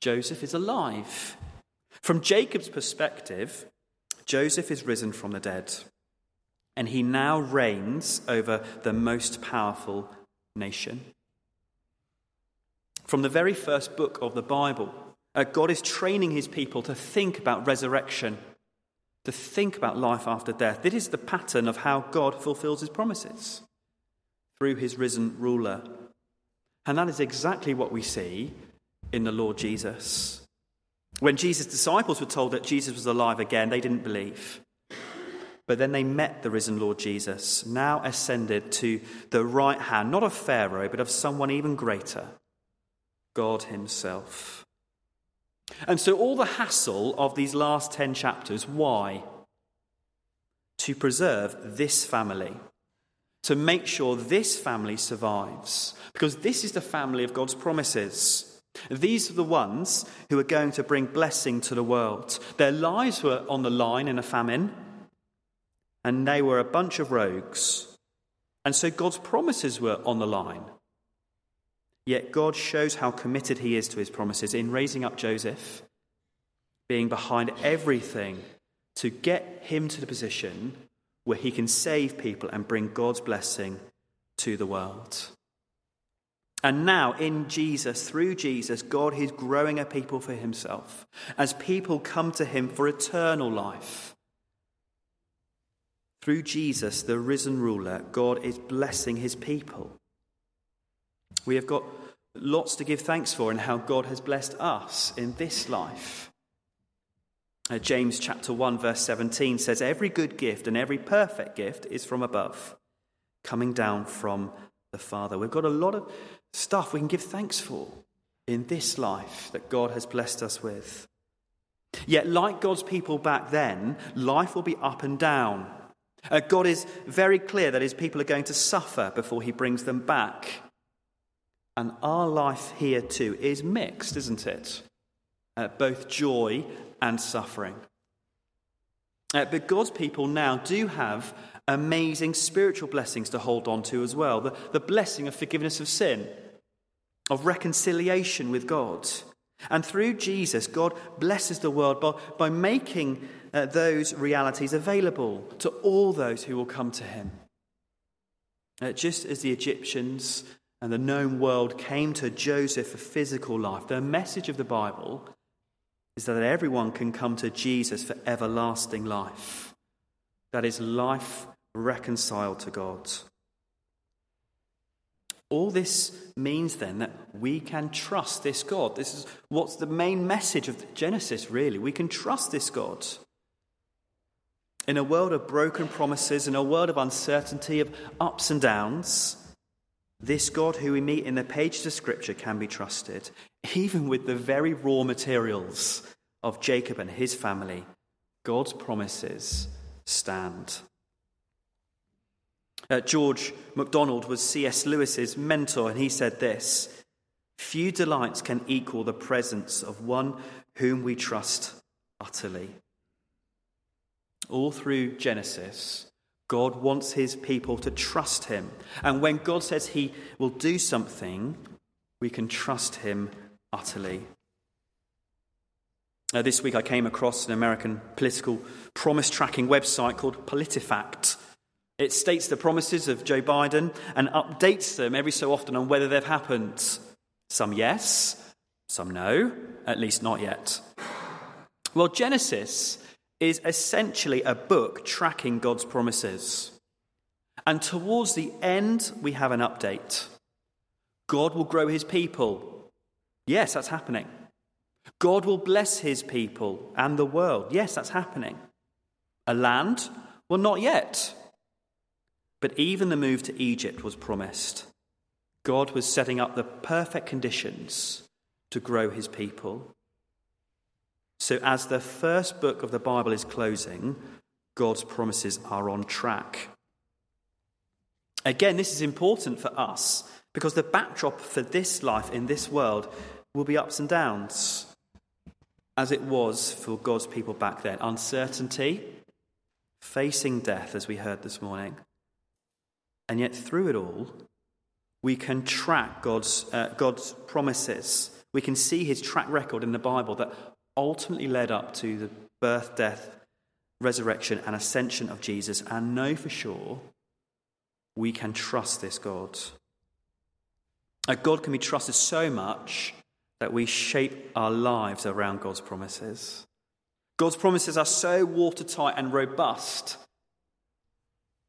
Joseph 0.00 0.42
is 0.42 0.54
alive. 0.54 1.36
From 2.02 2.20
Jacob's 2.20 2.68
perspective, 2.68 3.66
Joseph 4.26 4.72
is 4.72 4.84
risen 4.84 5.12
from 5.12 5.30
the 5.30 5.38
dead 5.38 5.72
and 6.76 6.88
he 6.88 7.04
now 7.04 7.38
reigns 7.38 8.22
over 8.26 8.64
the 8.82 8.92
most 8.92 9.40
powerful 9.40 10.10
nation. 10.56 11.13
From 13.04 13.22
the 13.22 13.28
very 13.28 13.54
first 13.54 13.96
book 13.96 14.18
of 14.22 14.34
the 14.34 14.42
Bible, 14.42 14.94
uh, 15.34 15.44
God 15.44 15.70
is 15.70 15.82
training 15.82 16.30
his 16.30 16.48
people 16.48 16.82
to 16.82 16.94
think 16.94 17.38
about 17.38 17.66
resurrection, 17.66 18.38
to 19.24 19.32
think 19.32 19.76
about 19.76 19.98
life 19.98 20.26
after 20.26 20.52
death. 20.52 20.82
This 20.82 20.94
is 20.94 21.08
the 21.08 21.18
pattern 21.18 21.68
of 21.68 21.78
how 21.78 22.00
God 22.10 22.42
fulfills 22.42 22.80
his 22.80 22.88
promises 22.88 23.62
through 24.58 24.76
his 24.76 24.96
risen 24.96 25.36
ruler. 25.38 25.82
And 26.86 26.98
that 26.98 27.08
is 27.08 27.20
exactly 27.20 27.74
what 27.74 27.92
we 27.92 28.02
see 28.02 28.52
in 29.12 29.24
the 29.24 29.32
Lord 29.32 29.58
Jesus. 29.58 30.42
When 31.20 31.36
Jesus' 31.36 31.66
disciples 31.66 32.20
were 32.20 32.26
told 32.26 32.52
that 32.52 32.64
Jesus 32.64 32.94
was 32.94 33.06
alive 33.06 33.40
again, 33.40 33.70
they 33.70 33.80
didn't 33.80 34.02
believe. 34.02 34.60
But 35.66 35.78
then 35.78 35.92
they 35.92 36.04
met 36.04 36.42
the 36.42 36.50
risen 36.50 36.78
Lord 36.78 36.98
Jesus, 36.98 37.64
now 37.64 38.02
ascended 38.04 38.70
to 38.72 39.00
the 39.30 39.44
right 39.44 39.80
hand, 39.80 40.10
not 40.10 40.22
of 40.22 40.34
Pharaoh, 40.34 40.88
but 40.88 41.00
of 41.00 41.08
someone 41.08 41.50
even 41.50 41.74
greater, 41.74 42.28
God 43.34 43.64
Himself. 43.64 44.64
And 45.86 46.00
so, 46.00 46.16
all 46.16 46.36
the 46.36 46.44
hassle 46.44 47.14
of 47.18 47.34
these 47.34 47.54
last 47.54 47.92
10 47.92 48.14
chapters, 48.14 48.68
why? 48.68 49.24
To 50.78 50.94
preserve 50.94 51.76
this 51.76 52.04
family, 52.04 52.54
to 53.42 53.56
make 53.56 53.86
sure 53.86 54.16
this 54.16 54.58
family 54.58 54.96
survives, 54.96 55.94
because 56.12 56.36
this 56.36 56.64
is 56.64 56.72
the 56.72 56.80
family 56.80 57.24
of 57.24 57.34
God's 57.34 57.54
promises. 57.54 58.50
These 58.90 59.30
are 59.30 59.34
the 59.34 59.44
ones 59.44 60.04
who 60.28 60.38
are 60.38 60.44
going 60.44 60.72
to 60.72 60.82
bring 60.82 61.06
blessing 61.06 61.60
to 61.62 61.74
the 61.74 61.84
world. 61.84 62.38
Their 62.56 62.72
lives 62.72 63.22
were 63.22 63.44
on 63.48 63.62
the 63.62 63.70
line 63.70 64.08
in 64.08 64.18
a 64.18 64.22
famine 64.22 64.72
and 66.04 66.28
they 66.28 66.42
were 66.42 66.58
a 66.58 66.64
bunch 66.64 66.98
of 66.98 67.12
rogues. 67.12 67.86
And 68.64 68.74
so 68.74 68.90
God's 68.90 69.18
promises 69.18 69.80
were 69.80 70.00
on 70.04 70.18
the 70.18 70.26
line. 70.26 70.64
Yet 72.06 72.32
God 72.32 72.54
shows 72.54 72.96
how 72.96 73.10
committed 73.10 73.58
he 73.58 73.76
is 73.76 73.88
to 73.88 73.98
his 73.98 74.10
promises 74.10 74.54
in 74.54 74.70
raising 74.70 75.04
up 75.04 75.16
Joseph, 75.16 75.82
being 76.88 77.08
behind 77.08 77.50
everything 77.62 78.42
to 78.96 79.10
get 79.10 79.60
him 79.62 79.88
to 79.88 80.00
the 80.00 80.06
position 80.06 80.74
where 81.24 81.38
he 81.38 81.50
can 81.50 81.66
save 81.66 82.18
people 82.18 82.50
and 82.50 82.68
bring 82.68 82.92
God's 82.92 83.20
blessing 83.20 83.80
to 84.38 84.56
the 84.56 84.66
world. 84.66 85.28
And 86.62 86.86
now, 86.86 87.12
in 87.12 87.48
Jesus, 87.48 88.08
through 88.08 88.36
Jesus, 88.36 88.80
God 88.80 89.14
is 89.14 89.30
growing 89.30 89.78
a 89.78 89.84
people 89.84 90.20
for 90.20 90.32
himself 90.32 91.06
as 91.36 91.52
people 91.54 91.98
come 91.98 92.32
to 92.32 92.44
him 92.44 92.68
for 92.68 92.88
eternal 92.88 93.50
life. 93.50 94.14
Through 96.22 96.42
Jesus, 96.42 97.02
the 97.02 97.18
risen 97.18 97.60
ruler, 97.60 98.02
God 98.12 98.44
is 98.44 98.58
blessing 98.58 99.16
his 99.16 99.34
people. 99.34 99.98
We 101.46 101.56
have 101.56 101.66
got 101.66 101.84
lots 102.34 102.76
to 102.76 102.84
give 102.84 103.00
thanks 103.00 103.32
for 103.32 103.50
in 103.50 103.58
how 103.58 103.76
God 103.78 104.06
has 104.06 104.20
blessed 104.20 104.54
us 104.58 105.12
in 105.16 105.34
this 105.34 105.68
life. 105.68 106.32
Uh, 107.70 107.78
James 107.78 108.18
chapter 108.18 108.52
1 108.52 108.78
verse 108.78 109.00
17 109.00 109.58
says 109.58 109.80
every 109.80 110.10
good 110.10 110.36
gift 110.36 110.66
and 110.66 110.76
every 110.76 110.98
perfect 110.98 111.56
gift 111.56 111.86
is 111.86 112.04
from 112.04 112.22
above 112.22 112.76
coming 113.42 113.72
down 113.72 114.04
from 114.04 114.50
the 114.92 114.98
Father. 114.98 115.38
We've 115.38 115.50
got 115.50 115.64
a 115.64 115.70
lot 115.70 115.94
of 115.94 116.10
stuff 116.52 116.92
we 116.92 117.00
can 117.00 117.08
give 117.08 117.22
thanks 117.22 117.60
for 117.60 117.86
in 118.46 118.66
this 118.66 118.98
life 118.98 119.50
that 119.52 119.68
God 119.68 119.92
has 119.92 120.06
blessed 120.06 120.42
us 120.42 120.62
with. 120.62 121.06
Yet, 122.06 122.26
like 122.26 122.60
God's 122.60 122.82
people 122.82 123.18
back 123.18 123.50
then, 123.50 123.96
life 124.14 124.54
will 124.54 124.62
be 124.62 124.76
up 124.82 125.02
and 125.02 125.18
down. 125.18 125.70
Uh, 126.30 126.40
God 126.40 126.66
is 126.66 126.86
very 127.06 127.38
clear 127.38 127.70
that 127.70 127.82
his 127.82 127.94
people 127.94 128.20
are 128.20 128.24
going 128.24 128.44
to 128.44 128.54
suffer 128.54 129.12
before 129.14 129.42
he 129.42 129.52
brings 129.52 129.84
them 129.84 130.00
back. 130.00 130.50
And 131.76 131.92
our 132.02 132.28
life 132.28 132.72
here 132.78 133.00
too 133.00 133.36
is 133.40 133.64
mixed, 133.64 134.16
isn't 134.16 134.46
it? 134.46 134.82
Uh, 135.56 135.68
both 135.68 136.08
joy 136.08 136.64
and 137.02 137.20
suffering. 137.20 137.74
Uh, 139.34 139.44
but 139.44 139.66
God's 139.66 139.90
people 139.90 140.28
now 140.28 140.56
do 140.58 140.86
have 140.86 141.34
amazing 141.66 142.34
spiritual 142.34 142.88
blessings 142.88 143.30
to 143.30 143.38
hold 143.38 143.66
on 143.66 143.82
to 143.82 144.02
as 144.02 144.14
well 144.14 144.40
the, 144.40 144.54
the 144.72 144.80
blessing 144.80 145.26
of 145.26 145.34
forgiveness 145.34 145.80
of 145.80 145.88
sin, 145.88 146.28
of 147.30 147.46
reconciliation 147.46 148.50
with 148.50 148.66
God. 148.66 149.08
And 149.70 149.84
through 149.84 150.14
Jesus, 150.14 150.66
God 150.66 150.94
blesses 151.18 151.60
the 151.60 151.70
world 151.70 152.00
by, 152.00 152.12
by 152.38 152.50
making 152.50 153.28
uh, 153.52 153.66
those 153.66 154.14
realities 154.14 154.72
available 154.72 155.42
to 155.60 155.68
all 155.68 156.12
those 156.12 156.44
who 156.44 156.56
will 156.56 156.66
come 156.66 156.90
to 156.92 157.04
him. 157.04 157.32
Uh, 158.82 158.92
just 158.92 159.24
as 159.24 159.40
the 159.40 159.52
Egyptians 159.52 160.44
and 160.82 160.92
the 160.92 160.98
known 160.98 161.38
world 161.38 161.78
came 161.78 162.12
to 162.14 162.30
Joseph 162.30 162.88
for 162.88 162.98
physical 162.98 163.58
life, 163.58 163.88
the 163.88 164.00
message 164.00 164.48
of 164.48 164.56
the 164.56 164.64
Bible 164.64 165.28
is 166.16 166.26
that 166.26 166.42
everyone 166.42 166.92
can 166.92 167.12
come 167.12 167.36
to 167.36 167.50
Jesus 167.50 168.04
for 168.04 168.16
everlasting 168.26 169.04
life. 169.04 169.74
That 170.52 170.64
is 170.64 170.80
life 170.80 171.46
reconciled 171.74 172.60
to 172.60 172.70
God. 172.70 173.10
All 175.50 175.70
this 175.70 176.12
means 176.36 176.76
then 176.76 176.98
that 176.98 177.12
we 177.32 177.60
can 177.60 177.90
trust 177.90 178.42
this 178.42 178.62
God. 178.62 178.96
This 178.96 179.14
is 179.14 179.26
what's 179.48 179.76
the 179.76 179.86
main 179.86 180.26
message 180.26 180.68
of 180.68 180.94
Genesis, 180.94 181.50
really. 181.50 181.78
We 181.78 181.92
can 181.92 182.08
trust 182.08 182.50
this 182.50 182.70
God. 182.70 183.06
In 184.86 184.96
a 184.96 185.04
world 185.04 185.32
of 185.32 185.48
broken 185.48 185.88
promises, 185.88 186.46
in 186.46 186.54
a 186.54 186.62
world 186.62 186.90
of 186.90 186.96
uncertainty, 186.96 187.80
of 187.80 187.94
ups 188.20 188.50
and 188.50 188.60
downs, 188.60 189.36
this 190.26 190.48
God 190.50 190.76
who 190.76 190.92
we 190.92 191.00
meet 191.00 191.24
in 191.24 191.34
the 191.34 191.44
pages 191.44 191.84
of 191.86 191.92
Scripture 191.92 192.34
can 192.34 192.58
be 192.58 192.66
trusted, 192.66 193.30
even 193.74 194.08
with 194.08 194.26
the 194.26 194.34
very 194.34 194.72
raw 194.72 195.02
materials 195.02 196.02
of 196.42 196.60
Jacob 196.60 196.98
and 196.98 197.10
his 197.10 197.34
family. 197.34 197.84
God's 198.44 198.72
promises 198.72 199.68
stand. 200.06 200.78
Uh, 202.90 203.00
George 203.00 203.52
MacDonald 203.74 204.26
was 204.26 204.42
C.S. 204.42 204.86
Lewis's 204.86 205.36
mentor, 205.36 205.90
and 205.90 205.98
he 205.98 206.08
said 206.08 206.40
this 206.40 207.02
Few 207.58 207.92
delights 207.92 208.42
can 208.42 208.60
equal 208.66 209.04
the 209.04 209.12
presence 209.12 209.82
of 209.82 210.04
one 210.04 210.34
whom 210.76 211.02
we 211.02 211.14
trust 211.14 211.72
utterly. 212.20 212.70
All 214.50 214.70
through 214.70 215.16
Genesis, 215.16 216.10
God 216.54 216.76
wants 216.76 217.14
his 217.14 217.34
people 217.34 217.76
to 217.78 217.90
trust 217.90 218.44
him. 218.44 218.70
And 219.02 219.20
when 219.20 219.38
God 219.38 219.64
says 219.64 219.88
he 219.88 220.12
will 220.38 220.50
do 220.50 220.78
something, 220.78 221.56
we 222.20 222.30
can 222.30 222.46
trust 222.46 222.94
him 222.94 223.32
utterly. 223.72 224.20
Uh, 226.32 226.42
this 226.42 226.62
week 226.62 226.76
I 226.76 226.82
came 226.82 227.06
across 227.06 227.46
an 227.46 227.52
American 227.52 228.00
political 228.14 228.62
promise 228.94 229.30
tracking 229.30 229.66
website 229.66 230.16
called 230.16 230.46
PolitiFact. 230.46 231.34
It 231.98 232.12
states 232.12 232.46
the 232.46 232.56
promises 232.56 233.08
of 233.08 233.24
Joe 233.24 233.42
Biden 233.42 233.92
and 234.14 234.28
updates 234.28 234.94
them 234.94 235.16
every 235.16 235.32
so 235.32 235.52
often 235.52 235.74
on 235.74 235.88
whether 235.88 236.06
they've 236.06 236.22
happened. 236.22 237.00
Some 237.50 237.72
yes, 237.72 238.54
some 238.88 239.10
no, 239.10 239.50
at 239.88 239.98
least 239.98 240.22
not 240.22 240.40
yet. 240.40 240.80
Well, 241.94 242.06
Genesis 242.06 243.03
is 243.40 243.60
essentially 243.64 244.42
a 244.42 244.54
book 244.54 245.04
tracking 245.04 245.58
God's 245.58 245.84
promises. 245.84 246.72
And 247.66 247.80
towards 247.80 248.34
the 248.34 248.52
end, 248.62 249.12
we 249.20 249.32
have 249.32 249.52
an 249.52 249.60
update. 249.60 250.26
God 251.28 251.54
will 251.54 251.64
grow 251.64 251.88
his 251.88 252.04
people. 252.04 252.90
Yes, 253.46 253.74
that's 253.74 253.88
happening. 253.88 254.26
God 255.18 255.44
will 255.44 255.58
bless 255.58 255.98
his 255.98 256.22
people 256.22 256.92
and 256.96 257.18
the 257.18 257.26
world. 257.26 257.66
Yes, 257.70 257.94
that's 257.94 258.10
happening. 258.10 258.58
A 259.46 259.54
land? 259.54 260.08
Well, 260.48 260.58
not 260.58 260.80
yet. 260.80 261.34
But 262.60 262.78
even 262.78 263.08
the 263.08 263.16
move 263.16 263.42
to 263.44 263.62
Egypt 263.62 264.02
was 264.02 264.16
promised. 264.16 264.86
God 265.64 265.90
was 265.92 266.10
setting 266.10 266.40
up 266.40 266.54
the 266.54 266.64
perfect 266.64 267.26
conditions 267.26 268.22
to 268.70 268.80
grow 268.80 269.10
his 269.10 269.28
people. 269.28 269.94
So, 271.40 271.58
as 271.62 271.86
the 271.86 272.00
first 272.00 272.60
book 272.60 272.82
of 272.82 272.90
the 272.90 272.98
Bible 272.98 273.32
is 273.32 273.44
closing, 273.44 274.16
God's 274.76 275.04
promises 275.04 275.60
are 275.66 275.90
on 275.90 276.04
track. 276.04 276.68
Again, 278.44 278.76
this 278.76 278.92
is 278.92 279.00
important 279.00 279.58
for 279.58 279.78
us 279.78 280.24
because 280.52 280.74
the 280.74 280.82
backdrop 280.82 281.40
for 281.40 281.62
this 281.62 282.02
life 282.02 282.32
in 282.32 282.46
this 282.46 282.70
world 282.70 283.12
will 283.54 283.64
be 283.64 283.78
ups 283.78 284.00
and 284.00 284.08
downs, 284.08 284.86
as 285.96 286.12
it 286.12 286.22
was 286.22 286.72
for 286.72 286.98
God's 286.98 287.26
people 287.26 287.54
back 287.54 287.82
then 287.82 287.98
uncertainty, 288.00 289.02
facing 290.02 290.60
death, 290.60 290.94
as 290.94 291.08
we 291.08 291.16
heard 291.16 291.42
this 291.42 291.62
morning. 291.62 291.96
And 293.28 293.40
yet, 293.40 293.54
through 293.54 293.88
it 293.88 293.96
all, 293.96 294.28
we 295.22 295.36
can 295.36 295.64
track 295.64 296.22
God's, 296.22 296.66
uh, 296.72 296.92
God's 296.98 297.32
promises. 297.46 298.30
We 298.52 298.60
can 298.60 298.76
see 298.76 299.04
his 299.04 299.22
track 299.22 299.48
record 299.48 299.82
in 299.82 299.92
the 299.92 299.98
Bible 299.98 300.34
that 300.34 300.52
ultimately 300.96 301.48
led 301.48 301.70
up 301.70 301.94
to 301.94 302.18
the 302.18 302.30
birth, 302.60 302.96
death, 302.96 303.36
resurrection, 304.00 304.60
and 304.66 304.74
ascension 304.74 305.28
of 305.28 305.40
Jesus, 305.40 305.82
and 305.90 306.14
know 306.14 306.34
for 306.36 306.48
sure 306.48 307.00
we 308.16 308.32
can 308.32 308.52
trust 308.52 309.00
this 309.00 309.18
God. 309.18 309.58
A 311.26 311.36
God 311.36 311.62
can 311.62 311.72
be 311.72 311.78
trusted 311.78 312.14
so 312.14 312.50
much 312.50 313.14
that 313.60 313.72
we 313.72 313.86
shape 313.86 314.50
our 314.54 314.70
lives 314.70 315.26
around 315.26 315.60
God's 315.60 315.80
promises. 315.80 316.66
God's 317.36 317.56
promises 317.56 317.96
are 317.96 318.06
so 318.06 318.44
watertight 318.44 319.14
and 319.16 319.32
robust 319.32 320.18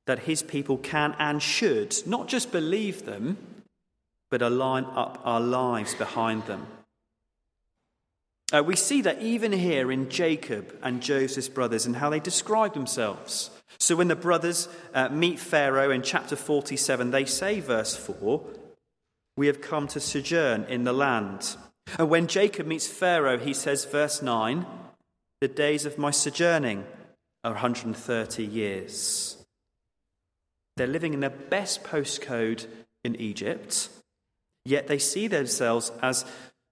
that 0.05 0.19
his 0.19 0.43
people 0.43 0.77
can 0.77 1.15
and 1.17 1.41
should 1.41 1.95
not 2.05 2.27
just 2.27 2.51
believe 2.51 3.05
them, 3.05 3.37
but 4.29 4.41
align 4.41 4.85
up 4.85 5.19
our 5.23 5.39
lives 5.39 5.95
behind 5.95 6.45
them. 6.45 6.67
Uh, 8.53 8.63
we 8.63 8.75
see 8.75 9.01
that 9.01 9.21
even 9.21 9.51
here 9.51 9.91
in 9.91 10.09
Jacob 10.09 10.77
and 10.83 11.01
Joseph's 11.01 11.49
brothers 11.49 11.85
and 11.85 11.95
how 11.95 12.09
they 12.09 12.19
describe 12.19 12.73
themselves. 12.73 13.49
So 13.79 13.95
when 13.95 14.07
the 14.07 14.15
brothers 14.15 14.69
uh, 14.93 15.09
meet 15.09 15.39
Pharaoh 15.39 15.91
in 15.91 16.01
chapter 16.03 16.35
47, 16.35 17.11
they 17.11 17.25
say, 17.25 17.59
verse 17.59 17.95
4, 17.95 18.43
We 19.35 19.47
have 19.47 19.61
come 19.61 19.87
to 19.89 19.99
sojourn 19.99 20.65
in 20.65 20.83
the 20.83 20.93
land. 20.93 21.55
And 21.97 22.09
when 22.09 22.27
Jacob 22.27 22.67
meets 22.67 22.87
Pharaoh, 22.87 23.37
he 23.37 23.53
says, 23.53 23.85
verse 23.85 24.21
9, 24.21 24.65
The 25.41 25.47
days 25.47 25.85
of 25.85 25.97
my 25.97 26.11
sojourning 26.11 26.85
are 27.43 27.51
130 27.51 28.45
years. 28.45 29.37
They're 30.77 30.87
living 30.87 31.13
in 31.13 31.21
the 31.21 31.29
best 31.29 31.83
postcode 31.83 32.67
in 33.03 33.15
Egypt, 33.15 33.89
yet 34.65 34.87
they 34.87 34.99
see 34.99 35.27
themselves 35.27 35.91
as 36.01 36.25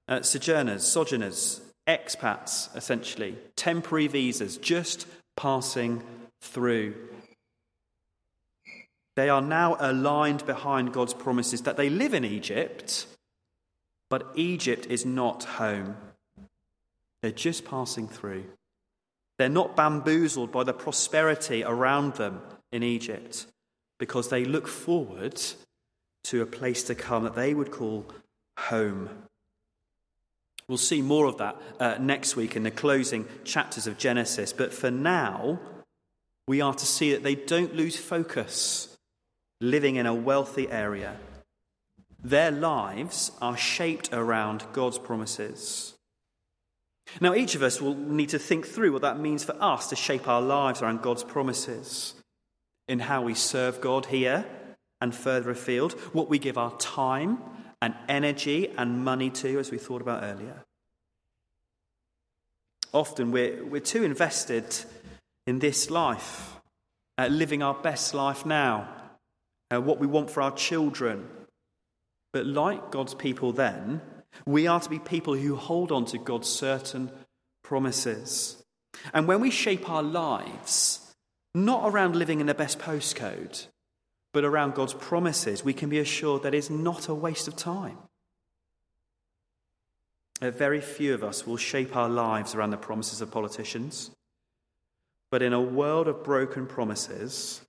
uh, 0.07 0.21
sojourners, 0.21 0.83
sojourners, 0.83 1.61
expats, 1.87 2.75
essentially, 2.75 3.37
temporary 3.55 4.07
visas, 4.07 4.57
just 4.57 5.07
passing 5.35 6.03
through. 6.41 6.95
They 9.15 9.29
are 9.29 9.41
now 9.41 9.77
aligned 9.79 10.45
behind 10.45 10.93
God's 10.93 11.13
promises 11.13 11.61
that 11.61 11.77
they 11.77 11.89
live 11.89 12.13
in 12.13 12.25
Egypt, 12.25 13.05
but 14.09 14.31
Egypt 14.35 14.87
is 14.89 15.05
not 15.05 15.43
home. 15.43 15.97
They're 17.21 17.31
just 17.31 17.63
passing 17.63 18.07
through. 18.07 18.45
They're 19.37 19.49
not 19.49 19.75
bamboozled 19.75 20.51
by 20.51 20.63
the 20.63 20.73
prosperity 20.73 21.63
around 21.63 22.15
them 22.15 22.41
in 22.71 22.83
Egypt 22.83 23.47
because 23.99 24.29
they 24.29 24.45
look 24.45 24.67
forward 24.67 25.41
to 26.25 26.41
a 26.41 26.45
place 26.45 26.83
to 26.83 26.95
come 26.95 27.23
that 27.23 27.35
they 27.35 27.53
would 27.53 27.71
call 27.71 28.05
home. 28.57 29.09
We'll 30.67 30.77
see 30.77 31.01
more 31.01 31.25
of 31.25 31.37
that 31.37 31.61
uh, 31.79 31.97
next 31.99 32.35
week 32.35 32.55
in 32.55 32.63
the 32.63 32.71
closing 32.71 33.27
chapters 33.43 33.87
of 33.87 33.97
Genesis, 33.97 34.53
but 34.53 34.73
for 34.73 34.89
now, 34.89 35.59
we 36.47 36.61
are 36.61 36.73
to 36.73 36.85
see 36.85 37.11
that 37.11 37.23
they 37.23 37.35
don't 37.35 37.75
lose 37.75 37.97
focus 37.97 38.97
living 39.61 39.95
in 39.95 40.05
a 40.05 40.13
wealthy 40.13 40.69
area. 40.69 41.17
Their 42.23 42.51
lives 42.51 43.31
are 43.41 43.57
shaped 43.57 44.13
around 44.13 44.63
God's 44.73 44.97
promises. 44.97 45.93
Now, 47.19 47.33
each 47.33 47.55
of 47.55 47.63
us 47.63 47.81
will 47.81 47.95
need 47.95 48.29
to 48.29 48.39
think 48.39 48.65
through 48.65 48.93
what 48.93 49.01
that 49.01 49.19
means 49.19 49.43
for 49.43 49.55
us 49.61 49.89
to 49.89 49.95
shape 49.95 50.27
our 50.27 50.41
lives 50.41 50.81
around 50.81 51.01
God's 51.01 51.23
promises 51.23 52.15
in 52.87 52.99
how 52.99 53.21
we 53.21 53.33
serve 53.33 53.81
God 53.81 54.07
here 54.07 54.45
and 55.01 55.13
further 55.13 55.49
afield, 55.49 55.93
what 56.13 56.29
we 56.29 56.39
give 56.39 56.57
our 56.57 56.75
time 56.77 57.39
and 57.83 57.93
energy 58.07 58.69
and 58.77 59.03
money 59.03 59.29
to, 59.29 59.59
as 59.59 59.69
we 59.69 59.77
thought 59.77 60.01
about 60.01 60.23
earlier. 60.23 60.63
Often 62.93 63.31
we're, 63.31 63.61
we're 63.65 63.81
too 63.81 64.05
invested 64.05 64.73
in 65.45 65.59
this 65.59 65.89
life, 65.89 66.61
uh, 67.17 67.27
living 67.27 67.61
our 67.61 67.73
best 67.73 68.13
life 68.13 68.45
now, 68.45 68.87
uh, 69.69 69.81
what 69.81 69.99
we 69.99 70.07
want 70.07 70.31
for 70.31 70.41
our 70.41 70.51
children. 70.51 71.27
But 72.31 72.45
like 72.45 72.89
God's 72.89 73.15
people 73.15 73.51
then, 73.51 73.99
we 74.45 74.65
are 74.65 74.79
to 74.79 74.89
be 74.89 74.99
people 74.99 75.35
who 75.35 75.57
hold 75.57 75.91
on 75.91 76.05
to 76.05 76.17
God's 76.17 76.47
certain 76.47 77.11
promises. 77.65 78.63
And 79.13 79.27
when 79.27 79.41
we 79.41 79.51
shape 79.51 79.89
our 79.89 80.03
lives, 80.03 81.13
not 81.53 81.81
around 81.83 82.15
living 82.15 82.39
in 82.39 82.47
the 82.47 82.53
best 82.53 82.79
postcode, 82.79 83.67
but 84.33 84.43
around 84.43 84.73
God's 84.73 84.95
promises, 84.95 85.63
we 85.63 85.73
can 85.73 85.89
be 85.89 85.99
assured 85.99 86.43
that 86.43 86.55
it's 86.55 86.69
not 86.69 87.07
a 87.07 87.13
waste 87.13 87.47
of 87.47 87.55
time. 87.55 87.97
A 90.41 90.51
Very 90.51 90.81
few 90.81 91.13
of 91.13 91.23
us 91.23 91.47
will 91.47 91.57
shape 91.57 91.95
our 91.95 92.09
lives 92.09 92.53
around 92.53 92.71
the 92.71 92.77
promises 92.77 93.21
of 93.21 93.31
politicians. 93.31 94.11
But 95.31 95.41
in 95.41 95.53
a 95.53 95.61
world 95.61 96.07
of 96.07 96.23
broken 96.23 96.65
promises, 96.65 97.61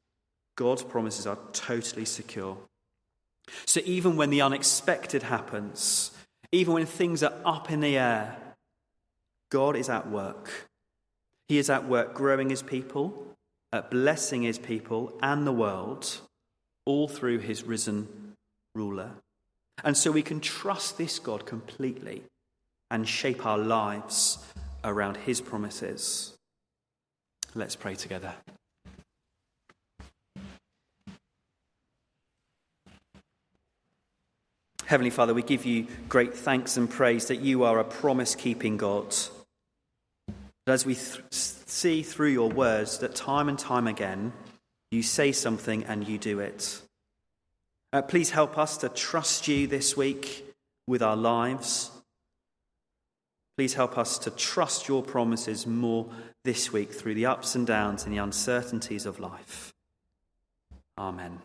God's 0.57 0.83
promises 0.83 1.27
are 1.27 1.39
totally 1.53 2.05
secure. 2.05 2.57
So 3.67 3.81
even 3.85 4.17
when 4.17 4.31
the 4.31 4.41
unexpected 4.41 5.23
happens, 5.23 6.11
even 6.51 6.75
when 6.75 6.87
things 6.87 7.23
are 7.23 7.35
up 7.45 7.71
in 7.71 7.81
the 7.81 7.99
air, 7.99 8.37
God 9.51 9.77
is 9.77 9.89
at 9.89 10.09
work. 10.09 10.69
He 11.49 11.59
is 11.59 11.69
at 11.69 11.87
work 11.87 12.15
growing 12.15 12.49
his 12.49 12.63
people, 12.63 13.37
at 13.73 13.91
blessing 13.91 14.43
his 14.43 14.59
people 14.59 15.17
and 15.23 15.47
the 15.47 15.53
world, 15.53 16.21
all 16.87 17.09
through 17.09 17.39
his 17.39 17.65
risen 17.65 18.09
ruler. 18.75 19.11
And 19.83 19.97
so 19.97 20.11
we 20.11 20.23
can 20.23 20.41
trust 20.41 20.99
this 20.99 21.19
God 21.19 21.47
completely 21.47 22.23
and 22.91 23.09
shape 23.09 23.45
our 23.45 23.59
lives 23.59 24.39
around 24.83 25.17
his 25.17 25.41
promises. 25.41 26.35
Let's 27.55 27.77
pray 27.77 27.95
together. 27.95 28.35
Heavenly 34.87 35.11
Father, 35.11 35.33
we 35.33 35.43
give 35.43 35.65
you 35.65 35.87
great 36.11 36.35
thanks 36.35 36.77
and 36.77 36.91
praise 36.91 37.29
that 37.29 37.41
you 37.41 37.65
are 37.65 37.79
a 37.79 37.85
promise 37.85 38.35
keeping 38.35 38.77
God. 38.77 39.15
As 40.67 40.85
we 40.85 40.95
th- 40.95 41.21
see 41.31 42.03
through 42.03 42.29
your 42.29 42.51
words, 42.51 42.99
that 42.99 43.15
time 43.15 43.49
and 43.49 43.59
time 43.59 43.87
again, 43.87 44.33
you 44.95 45.03
say 45.03 45.33
something 45.33 45.85
and 45.85 46.09
you 46.09 46.19
do 46.19 46.41
it. 46.41 46.81
Uh, 47.93 48.03
please 48.03 48.31
help 48.31 48.57
us 48.59 48.77
to 48.79 48.89
trust 48.89 49.49
you 49.49 49.67
this 49.67 49.97
week 49.97 50.45
with 50.87 51.03
our 51.03 51.17
lives. 51.17 51.91
Please 53.57 53.75
help 53.75 53.97
us 53.99 54.19
to 54.19 54.31
trust 54.31 54.89
your 54.89 55.03
promises 55.03 55.67
more 55.67 56.07
this 56.45 56.73
week 56.73 56.93
through 56.93 57.15
the 57.15 57.27
ups 57.27 57.55
and 57.55 57.67
downs 57.67 58.05
and 58.05 58.13
the 58.13 58.19
uncertainties 58.19 59.07
of 59.07 59.21
life. 59.21 59.73
Amen. 60.99 61.41